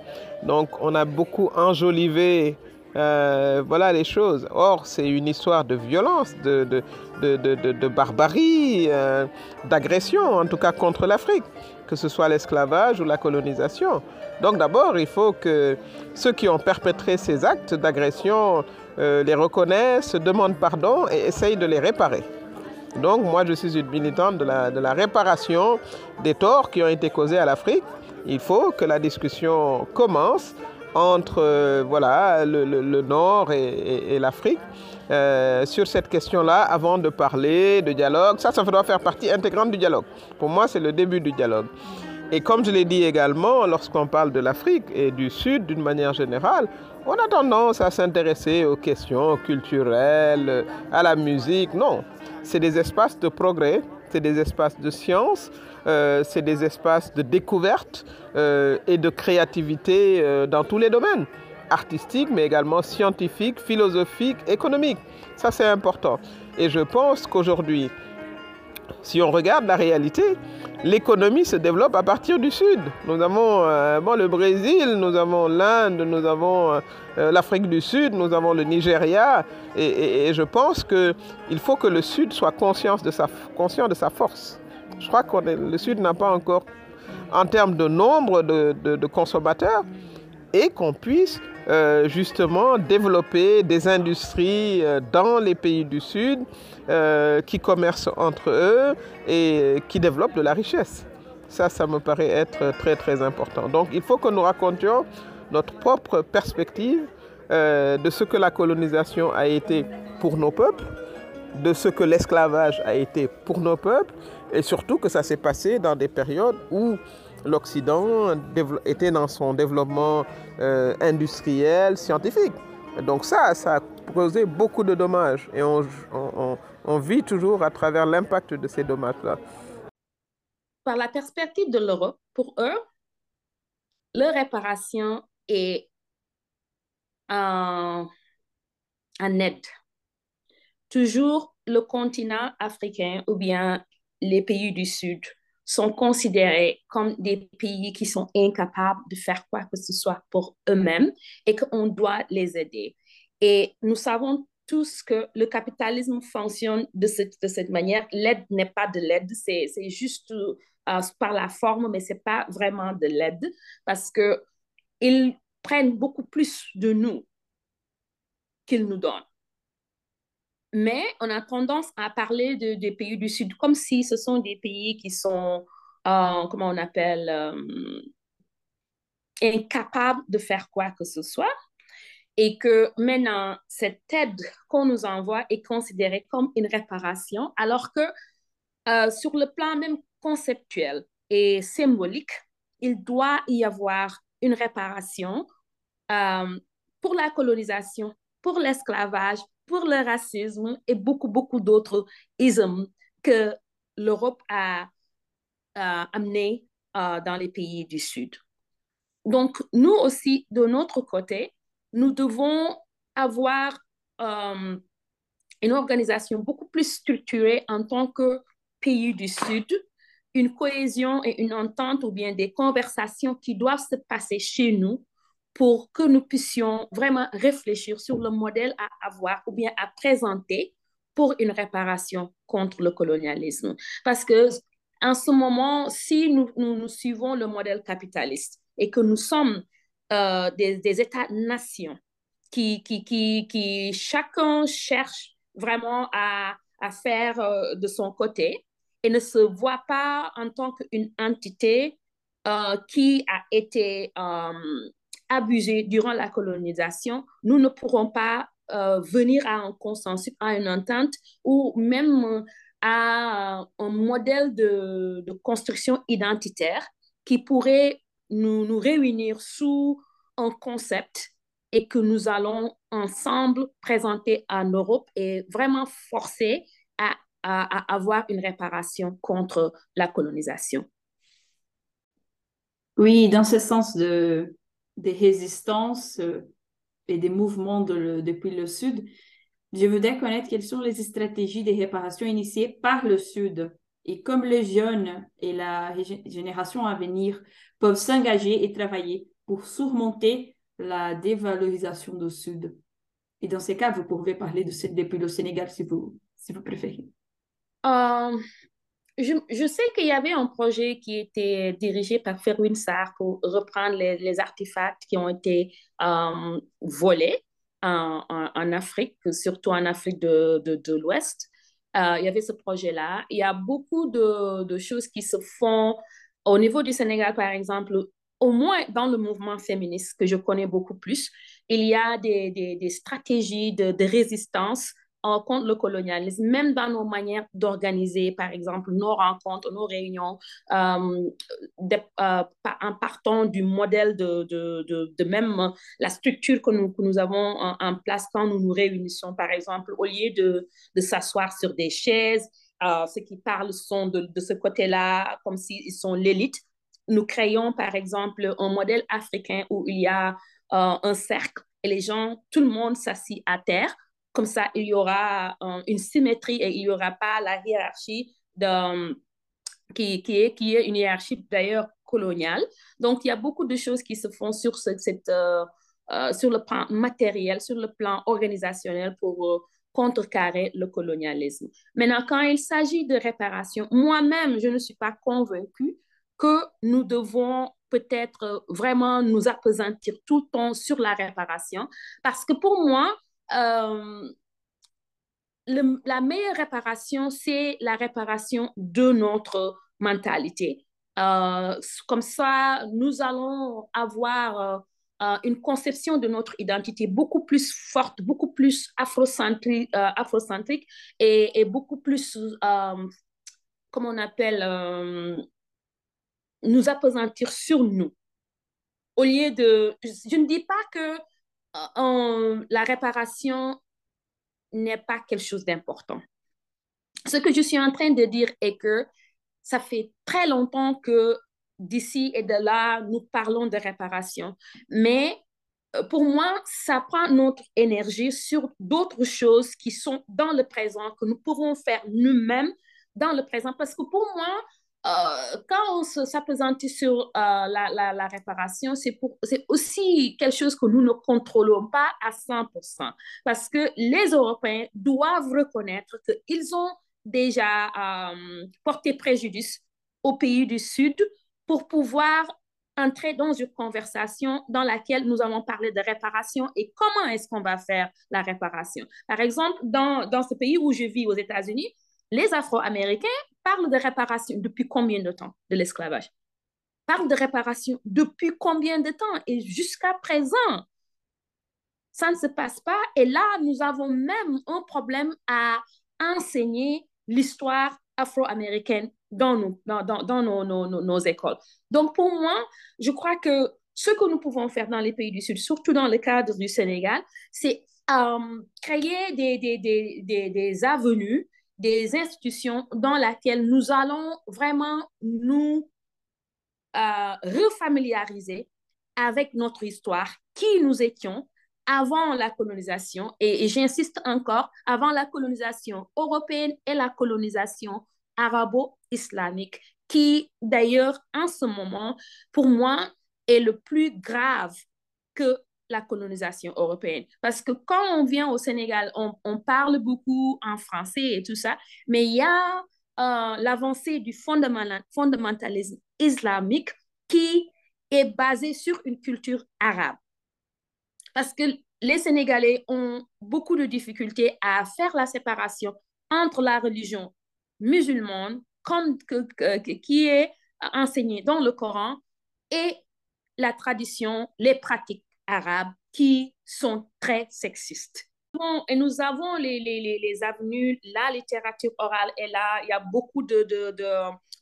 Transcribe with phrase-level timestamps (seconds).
[0.44, 2.56] Donc on a beaucoup enjolivé
[2.96, 4.48] euh, voilà les choses.
[4.52, 6.84] Or, c'est une histoire de violence, de,
[7.88, 9.26] barbarie, euh,
[9.66, 11.44] d'agression, en tout cas contre l'Afrique,
[11.88, 14.02] que ce soit l'esclavage ou la colonisation.
[14.42, 15.78] Donc d'abord, il faut que
[16.14, 18.64] ceux qui ont perpétré ces actes d'agression
[19.00, 22.24] euh, les reconnaissent, demandent pardon et essayent de les réparer.
[23.02, 25.80] Donc moi, je suis une militante de la réparation
[26.24, 27.84] des torts qui ont été causés à l'Afrique
[28.26, 30.56] il faut que la discussion commence
[30.96, 34.60] entre euh, voilà, le, le, Nord et l'Afrique
[35.12, 38.40] euh, sur cette question-là avant de parler de dialogue.
[38.40, 40.06] Ça, ça doit faire partie intégrante du dialogue.
[40.40, 41.66] Pour moi, c'est le début du dialogue.
[42.32, 46.14] Et comme je l'ai dit également, lorsqu'on parle de l'Afrique et du Sud d'une manière
[46.14, 46.68] générale,
[47.06, 51.74] on a tendance à s'intéresser aux questions culturelles, à la musique.
[51.74, 52.06] Non,
[52.42, 53.82] c'est des espaces de progrès,
[54.14, 55.52] c'est des espaces de science,
[55.88, 58.06] euh, c'est des espaces de découverte
[58.36, 61.26] euh, et de créativité euh, dans tous les domaines.
[61.70, 65.00] artistique, mais également scientifique, philosophique, économique.
[65.36, 66.20] Ça, c'est important.
[66.60, 67.90] Et je pense qu'aujourd'hui,
[69.02, 70.24] si on regarde la réalité,
[70.84, 72.80] l'économie se développe à partir du sud.
[73.08, 76.82] Nous avons euh, bon, le Brésil, nous avons l'Inde, nous avons
[77.18, 79.46] euh, l'Afrique du Sud, nous avons le Nigeria.
[79.76, 84.60] Et, je pense qu'il faut que le sud soit conscient de sa, de sa force.
[85.00, 86.64] Je crois que le sud n'a pas encore,
[87.32, 89.84] en termes de nombre de consommateurs,
[90.54, 96.40] et qu'on puisse euh, justement développer des industries euh, dans les pays du Sud
[96.90, 98.96] euh, qui commercent entre eux
[99.28, 101.06] et qui développent de la richesse.
[101.48, 103.70] Ça, ça me paraît être très très important.
[103.70, 105.06] Donc il faut que nous racontions
[105.52, 107.02] notre propre perspective
[107.50, 109.86] de ce que la colonisation a été
[110.20, 110.86] pour nos peuples,
[111.64, 114.14] de ce que l'esclavage a été pour nos peuples,
[114.52, 116.98] et surtout que ça s'est passé dans des périodes où
[117.46, 118.36] l'Occident
[118.86, 120.26] était dans son développement
[120.60, 122.54] euh, industriel, scientifique.
[123.02, 123.80] Donc ça, ça a
[124.14, 129.38] causé beaucoup de dommages et on, vit toujours à travers l'impact de ces dommages-là.
[130.84, 132.80] Par la perspective de l'Europe, pour eux,
[134.14, 135.90] leur réparation est
[137.30, 138.08] en,
[139.20, 139.66] en aide.
[140.90, 143.84] Toujours le continent africain ou bien
[144.22, 145.24] les pays du Sud
[145.66, 150.58] sont considérés comme des pays qui sont incapables de faire quoi que ce soit pour
[150.70, 151.12] eux-mêmes
[151.46, 152.96] et qu'on doit les aider.
[153.42, 158.08] Et nous savons tous que le capitalisme fonctionne de cette, de cette manière.
[158.12, 162.46] L'aide n'est pas de l'aide, c'est juste euh, par la forme, mais ce n'est pas
[162.50, 163.46] vraiment de l'aide
[163.86, 167.26] parce qu'ils prennent beaucoup plus de nous
[168.66, 169.24] qu'ils nous donnent.
[170.74, 174.40] Mais on a tendance à parler de, des pays du Sud comme si ce sont
[174.40, 175.66] des pays qui sont,
[176.08, 178.02] euh, comment on appelle, euh,
[179.42, 181.54] incapables de faire quoi que ce soit.
[182.38, 188.02] Et que maintenant, cette aide qu'on nous envoie est considérée comme une réparation, alors que
[188.90, 192.32] euh, sur le plan même conceptuel et symbolique,
[192.80, 195.46] il doit y avoir une réparation
[196.08, 202.06] pour la colonisation, pour l'esclavage, pour le racisme et beaucoup, beaucoup d'autres
[202.40, 202.88] ismes
[203.22, 203.56] que
[203.98, 204.88] l'Europe a,
[205.76, 206.66] amené
[206.96, 208.36] euh, dans les pays du Sud.
[209.26, 211.54] Donc, nous aussi, de notre côté,
[211.94, 212.78] nous devons
[213.16, 213.80] avoir
[214.22, 214.78] euh,
[215.64, 218.42] une organisation beaucoup plus structurée en tant que
[218.82, 219.66] pays du Sud,
[220.36, 225.04] une cohésion et une entente ou bien des conversations qui doivent se passer chez nous
[225.54, 230.74] pour que nous puissions vraiment réfléchir sur le modèle à avoir ou bien à présenter
[231.16, 233.76] pour une réparation contre le colonialisme.
[234.04, 234.50] Parce que
[235.02, 239.64] en ce moment, si nous, nous, suivons le modèle capitaliste et que nous sommes
[240.12, 241.98] euh, des, des États-nations
[242.50, 248.66] qui, qui, qui, qui, chacun cherche vraiment à, à faire euh, de son côté
[249.04, 252.00] et ne se voit pas en tant qu'une entité
[252.48, 254.14] euh, qui a été
[255.30, 260.68] abusé durant la colonisation, nous ne pourrons pas euh, venir à un consensus, à une
[260.68, 261.14] entente
[261.44, 262.46] ou même
[262.82, 266.86] à un modèle de, construction identitaire
[267.26, 270.02] qui pourrait nous, réunir sous
[270.38, 271.32] un concept
[271.72, 276.66] et que nous allons ensemble présenter en Europe et vraiment forcer
[276.98, 277.16] à,
[277.94, 280.86] avoir une réparation contre la colonisation.
[282.96, 284.56] Oui, dans ce sens de,
[284.98, 286.42] des résistances euh,
[287.08, 289.06] et des mouvements depuis le Sud,
[289.74, 294.44] je voudrais connaître quelles sont les stratégies de réparation initiées par le Sud et comme
[294.44, 295.96] les jeunes et la
[296.26, 297.42] génération à venir
[297.80, 302.76] peuvent s'engager et travailler pour surmonter la dévalorisation du Sud.
[303.42, 306.62] Et dans ces cas, vous pouvez parler de depuis le Sénégal si vous, si vous
[306.62, 307.06] préférez.
[307.86, 308.38] Euh,
[309.18, 313.96] je, sais qu'il y avait un projet qui était dirigé par Ferwin Sarr pour reprendre
[313.96, 317.38] les, artefacts qui ont été euh, volés
[317.84, 321.50] en, Afrique, surtout en Afrique de, l'Ouest.
[321.96, 323.26] Euh, il y avait ce projet-là.
[323.30, 325.96] Il y a beaucoup de, choses qui se font
[326.46, 327.98] au niveau du Sénégal, par exemple,
[328.40, 331.32] au moins dans le mouvement féministe que je connais beaucoup plus.
[331.70, 334.04] Il y a des, stratégies de, de
[335.24, 340.40] résistance contre le colonialisme, même dans nos manières d'organiser, par exemple, nos rencontres, nos réunions,
[340.72, 341.30] euh,
[342.20, 342.44] euh,
[342.82, 347.96] en partant du modèle de, de, même la structure que nous, que nous avons en,
[348.04, 350.68] place quand nous nous réunissons, par exemple, au lieu de,
[351.02, 352.48] s'asseoir sur des chaises,
[352.84, 356.56] euh, ceux qui parlent sont de, de ce côté-là comme s'ils sont l'élite.
[357.08, 360.36] Nous créons, par exemple, un modèle africain où il y a
[360.70, 363.94] un cercle et les gens, tout le monde s'assit à terre.
[364.34, 365.56] Comme ça, il y aura
[365.88, 369.14] une symétrie et il n'y aura pas la hiérarchie de,
[369.94, 372.64] qui, qui, est, qui est une hiérarchie d'ailleurs coloniale.
[373.00, 375.32] Donc, il y a beaucoup de choses qui se font sur, cette,
[376.34, 381.68] sur le plan matériel, sur le plan organisationnel pour contrecarrer le colonialisme.
[381.94, 385.96] Maintenant, quand il s'agit de réparation, moi-même, je ne suis pas convaincue
[386.40, 391.88] que nous devons peut-être vraiment nous appesantir tout le temps sur la réparation,
[392.24, 393.16] parce que pour moi,
[393.56, 394.30] euh,
[395.68, 400.86] la meilleure réparation, c'est la réparation de notre mentalité.
[401.20, 404.84] Euh, comme ça, nous allons avoir
[405.22, 410.88] euh, une conception de notre identité beaucoup plus forte, beaucoup plus afrocentrique,
[411.20, 415.48] et, et, beaucoup plus, comment on appelle,
[416.64, 418.14] nous apesantir sur nous.
[419.16, 419.96] Au lieu de...
[420.04, 421.20] Je ne dis pas que
[421.74, 423.80] la réparation
[424.72, 426.22] n'est pas quelque chose d'important.
[427.26, 429.06] Ce que je suis en train de dire est que
[429.62, 431.38] ça fait très longtemps que
[431.80, 434.56] d'ici et de là, nous parlons de réparation.
[434.90, 435.38] Mais
[435.96, 441.12] euh, pour moi, ça prend notre énergie sur d'autres choses qui sont dans le présent,
[441.20, 442.72] que nous pouvons faire nous-mêmes
[443.16, 443.74] dans le présent.
[443.78, 444.62] Parce que pour moi,
[445.06, 449.20] euh, quand on s'appesantit sur euh, la, réparation, c'est
[449.68, 453.12] aussi quelque chose que nous ne contrôlons pas à 100%.
[453.44, 456.18] Parce que les Européens doivent reconnaître
[456.48, 456.90] qu'ils ont
[457.26, 457.92] déjà
[458.84, 459.82] porté préjudice
[460.24, 461.16] aux pays du Sud
[461.68, 462.46] pour pouvoir
[462.96, 467.62] entrer dans une conversation dans laquelle nous allons parler de réparation et comment est-ce qu'on
[467.62, 469.06] va faire la réparation.
[469.28, 471.94] Par exemple, dans ce pays où je vis aux États-Unis,
[472.32, 473.28] les Afro-Américains
[473.64, 476.32] parlent de réparation depuis combien de temps de l'esclavage?
[477.06, 479.44] Parlent de réparation depuis combien de temps?
[479.48, 480.86] Et jusqu'à présent,
[482.12, 483.02] ça ne se passe pas.
[483.16, 485.80] Et là, nous avons même un problème à
[486.22, 490.64] enseigner l'histoire afro-américaine dans, nos, dans, dans, nos,
[491.02, 491.58] nos, écoles.
[491.90, 492.56] Donc, pour moi,
[493.00, 496.08] je crois que ce que nous pouvons faire dans les pays du Sud, surtout dans
[496.08, 503.16] le cadre du Sénégal, c'est euh, créer des, des, des, des, avenues, des institutions dans
[503.16, 505.90] lesquelles nous allons vraiment nous
[506.96, 508.70] euh, refamiliariser
[509.16, 511.48] avec notre histoire, qui nous étions
[511.86, 518.06] avant la colonisation, et j'insiste encore, avant la colonisation européenne et la colonisation
[518.38, 522.16] arabo-islamique, qui d'ailleurs en ce moment,
[522.52, 523.12] pour moi,
[523.48, 524.76] est le plus grave
[525.34, 525.58] que
[525.94, 527.24] la colonisation européenne.
[527.40, 531.78] Parce que quand on vient au Sénégal, on, parle beaucoup en français et tout ça,
[532.08, 532.84] mais il y a
[533.20, 536.90] euh, l'avancée du fondamentalisme islamique
[537.30, 537.70] qui
[538.12, 540.18] est basé sur une culture arabe.
[541.34, 541.64] Parce que
[542.02, 545.94] les Sénégalais ont beaucoup de difficultés à faire la séparation
[546.30, 547.34] entre la religion
[547.80, 550.52] musulmane comme, que, qui est
[550.94, 552.18] enseignée dans le Coran
[552.72, 552.96] et
[553.58, 558.30] la tradition, les pratiques arabes qui sont très sexistes.
[558.54, 562.92] Bon, et nous avons les, les, les, avenues, la littérature orale est là, il y
[562.92, 563.96] a beaucoup de, de,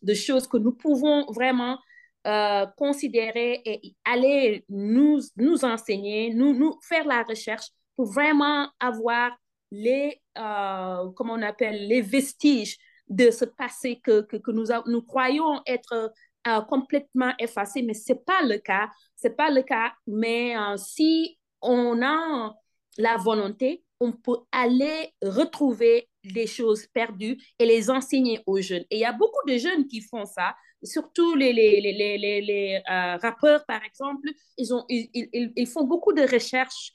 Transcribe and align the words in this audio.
de, 0.01 0.13
choses 0.13 0.47
que 0.47 0.55
nous 0.55 0.71
pouvons 0.71 1.25
vraiment 1.31 1.77
euh, 2.25 2.65
considérer 2.77 3.61
et 3.65 3.95
aller 4.05 4.63
nous, 4.69 5.19
nous 5.35 5.65
enseigner, 5.65 6.33
nous, 6.33 6.53
nous 6.53 6.79
faire 6.81 7.05
la 7.05 7.23
recherche 7.23 7.67
pour 7.97 8.05
vraiment 8.05 8.69
avoir 8.79 9.31
les, 9.71 10.21
euh, 10.37 11.11
comment 11.15 11.33
on 11.33 11.41
appelle, 11.41 11.87
les 11.87 12.01
vestiges 12.01 12.77
de 13.09 13.29
ce 13.29 13.43
passé 13.43 13.99
que, 14.01 14.21
que, 14.21 14.37
que 14.37 14.51
nous, 14.51 14.67
nous 14.85 15.01
croyons 15.01 15.61
être 15.67 16.13
euh, 16.47 16.61
complètement 16.61 17.33
effacé, 17.39 17.81
mais 17.81 17.93
ce 17.93 18.13
n'est 18.13 18.19
pas 18.19 18.41
le 18.43 18.57
cas. 18.57 18.89
Ce 19.15 19.27
n'est 19.27 19.33
pas 19.33 19.51
le 19.51 19.61
cas, 19.61 19.93
mais 20.07 20.57
euh, 20.57 20.77
si 20.77 21.39
on 21.61 22.01
a 22.01 22.55
la 22.97 23.17
volonté, 23.17 23.83
on 23.99 24.11
peut 24.11 24.37
aller 24.51 25.13
retrouver 25.21 26.09
des 26.23 26.47
choses 26.47 26.87
perdues 26.87 27.37
et 27.59 27.65
les 27.65 27.89
enseigner 27.89 28.41
aux 28.47 28.59
jeunes. 28.59 28.85
Et 28.89 28.97
il 28.97 28.99
y 28.99 29.05
a 29.05 29.13
beaucoup 29.13 29.47
de 29.47 29.57
jeunes 29.57 29.87
qui 29.87 30.01
font 30.01 30.25
ça, 30.25 30.55
surtout 30.83 31.35
les, 31.35 31.53
les, 31.53 31.79
les, 31.81 32.17
les, 32.17 32.41
les 32.41 32.81
euh, 32.89 33.17
rappeurs, 33.17 33.65
par 33.65 33.83
exemple. 33.83 34.27
Ils, 34.57 34.73
ont, 34.73 34.85
ils, 34.89 35.09
ils, 35.13 35.53
ils 35.55 35.67
font 35.67 35.83
beaucoup 35.83 36.13
de 36.13 36.23
recherches 36.23 36.93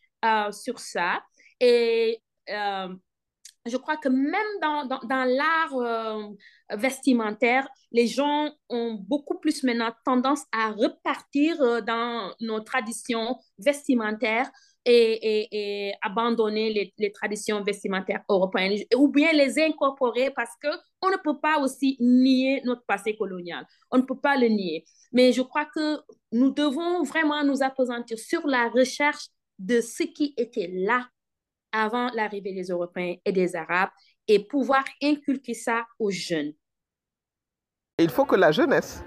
sur 0.51 0.81
ça. 0.81 1.23
Et 1.61 2.21
je 3.67 3.77
crois 3.77 3.97
que 3.97 4.09
même 4.09 4.61
dans, 4.63 4.87
dans, 4.87 5.25
l'art 5.25 5.75
euh, 5.75 6.23
vestimentaire, 6.77 7.69
les 7.93 8.07
gens 8.07 8.51
ont 8.69 8.95
beaucoup 8.95 9.39
plus 9.39 9.63
maintenant 9.63 9.93
tendance 10.05 10.45
à 10.53 10.71
repartir 10.71 11.61
euh, 11.61 11.81
dans 11.81 12.33
nos 12.41 12.61
traditions 12.61 13.37
vestimentaires 13.59 14.51
et, 14.85 14.93
et, 14.93 15.49
et 15.89 15.95
abandonner 16.01 16.73
les, 16.73 16.95
les, 16.97 17.11
traditions 17.11 17.63
vestimentaires 17.63 18.23
européennes 18.29 18.79
ou 18.97 19.09
bien 19.09 19.33
les 19.33 19.59
incorporer 19.59 20.31
parce 20.31 20.53
qu'on 20.63 21.11
ne 21.11 21.17
peut 21.17 21.41
pas 21.41 21.59
aussi 21.59 21.97
nier 21.99 22.63
notre 22.65 22.85
passé 22.87 23.17
colonial. 23.17 23.67
On 23.91 23.99
ne 23.99 24.03
peut 24.03 24.19
pas 24.19 24.37
le 24.37 24.47
nier. 24.47 24.85
Mais 25.13 25.33
je 25.33 25.43
crois 25.43 25.65
que 25.65 25.99
nous 26.31 26.51
devons 26.51 27.03
vraiment 27.03 27.43
nous 27.43 27.63
appesantir 27.63 28.19
sur 28.19 28.47
la 28.47 28.69
recherche 28.69 29.27
de 29.59 29.81
ce 29.81 30.05
qui 30.05 30.35
était 30.37 30.71
là 30.73 31.09
avant 31.77 32.09
l'arrivée 32.15 32.53
des 32.53 32.69
Européens 32.69 33.15
et 33.25 33.33
des 33.33 33.55
Arabes 33.55 33.91
et 34.27 34.39
pouvoir 34.45 34.85
inculquer 35.03 35.55
ça 35.55 35.85
aux 35.99 36.11
jeunes. 36.11 36.53
Il 37.99 38.11
faut 38.11 38.25
que 38.25 38.37
la 38.37 38.51
jeunesse 38.51 39.05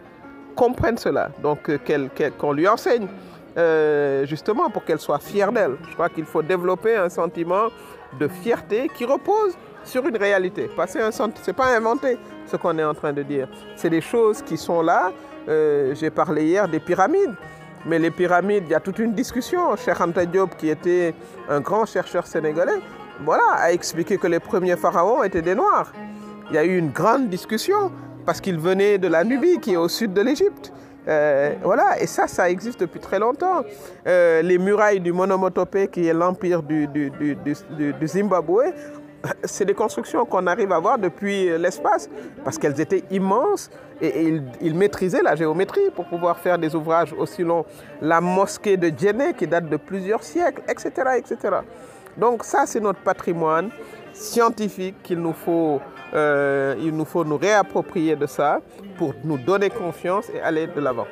comprenne 0.55 0.97
cela, 0.97 1.32
donc 1.41 1.69
euh, 1.69 1.77
qu'on 1.77 2.10
qu 2.10 2.32
qu 2.32 2.53
lui 2.53 2.67
enseigne 2.67 3.08
euh, 3.58 4.25
justement 4.25 4.69
pour 4.69 4.84
qu'elle 4.86 4.99
soit 4.99 5.19
fière 5.19 5.51
d'elle. 5.51 5.77
Je 5.89 5.93
crois 5.93 6.10
qu'il 6.10 6.25
faut 6.25 6.43
développer 6.43 6.95
un 6.95 7.10
sentiment 7.10 7.67
de 8.19 8.27
fierté 8.27 8.89
qui 8.95 9.05
repose 9.05 9.55
sur 9.84 10.05
une 10.08 10.17
réalité. 10.17 10.69
Ce 10.88 11.47
n'est 11.47 11.53
pas 11.53 11.75
inventé 11.75 12.17
ce 12.45 12.55
qu'on 12.58 12.77
est 12.77 12.84
en 12.84 12.93
train 12.93 13.13
de 13.13 13.23
dire. 13.23 13.47
C'est 13.75 13.89
des 13.89 14.01
choses 14.01 14.41
qui 14.41 14.58
sont 14.58 14.82
là. 14.82 15.12
Euh, 15.47 15.95
J'ai 15.95 16.10
parlé 16.10 16.45
hier 16.45 16.67
des 16.67 16.79
pyramides. 16.79 17.36
Mais 17.86 18.00
les 18.00 18.12
pyramides, 18.12 18.65
il 18.68 18.72
y 18.72 18.76
a 18.76 18.80
toute 18.80 19.00
une 19.00 19.13
discussion. 19.13 19.76
Cheikh 19.76 20.00
Anta 20.02 20.26
Diop, 20.26 20.56
qui 20.58 20.70
était 20.70 21.13
un 21.48 21.62
grand 21.62 21.86
chercheur 21.86 22.28
sénégalais, 22.28 22.80
voilà, 23.24 23.44
a 23.56 23.72
expliqué 23.72 24.18
que 24.18 24.28
les 24.28 24.39
premiers 24.39 24.76
pharaons 24.76 25.24
étaient 25.24 25.42
des 25.42 25.56
Noirs. 25.56 25.92
Il 26.50 26.56
y 26.56 26.58
a 26.58 26.63
eu 26.63 26.78
une 26.78 26.92
grande 26.92 27.30
discussion 27.30 27.92
parce 28.26 28.42
qu'ils 28.42 28.60
venaient 28.60 28.98
de 28.98 29.08
la 29.08 29.24
Nubie, 29.24 29.60
qui 29.60 29.74
est 29.74 29.78
au 29.78 29.88
sud 29.88 30.13
de 30.13 30.22
l'Égypte. 30.22 30.72
Euh, 31.08 31.56
voilà, 31.63 32.00
et 32.00 32.06
ça, 32.06 32.28
ça 32.28 32.50
existe 32.50 32.82
depuis 32.82 33.00
très 33.00 33.20
longtemps. 33.20 33.63
Euh, 34.06 34.42
les 34.42 34.58
murailles 34.58 35.00
du 35.00 35.12
Monomotopé, 35.12 35.88
qui 35.88 36.08
est 36.08 36.13
l'empire 36.13 36.62
du, 36.62 36.88
Zimbabwe, 38.06 38.74
c'est 39.43 39.65
des 39.65 39.73
constructions 39.73 40.25
qu'on 40.25 40.47
arrive 40.47 40.71
à 40.71 40.79
voir 40.79 40.97
depuis 40.97 41.45
l'espace, 41.58 42.10
parce 42.43 42.58
qu'elles 42.58 42.79
étaient 42.79 43.03
immenses 43.12 43.69
et, 44.01 44.27
ils, 44.27 44.43
ils, 44.62 44.75
maîtrisaient 44.75 45.21
la 45.21 45.36
géométrie 45.36 45.89
pour 45.93 46.05
pouvoir 46.05 46.38
faire 46.38 46.58
des 46.58 46.73
ouvrages 46.75 47.13
aussi 47.13 47.43
longs. 47.43 47.65
La 48.01 48.21
mosquée 48.21 48.77
de 48.77 48.91
Djenné, 48.97 49.34
qui 49.34 49.45
date 49.45 49.69
de 49.69 49.77
plusieurs 49.77 50.23
siècles, 50.23 50.62
etc. 50.69 50.91
etc. 51.17 51.58
Donc 52.17 52.43
ça, 52.43 52.65
c'est 52.65 52.79
notre 52.79 53.01
patrimoine 53.01 53.69
scientifique 54.13 55.01
qu'il 55.03 55.19
nous 55.19 55.34
faut 55.34 55.79
euh, 56.13 56.75
il 56.79 56.95
nous 56.95 57.05
faut 57.05 57.23
nous 57.23 57.38
réapproprier 57.38 58.15
de 58.15 58.25
ça 58.25 58.62
pour 58.97 59.13
nous 59.23 59.38
donner 59.38 59.69
confiance 59.69 60.29
et 60.29 60.39
aller 60.39 60.67
de 60.67 60.79
l'avant. 60.79 61.05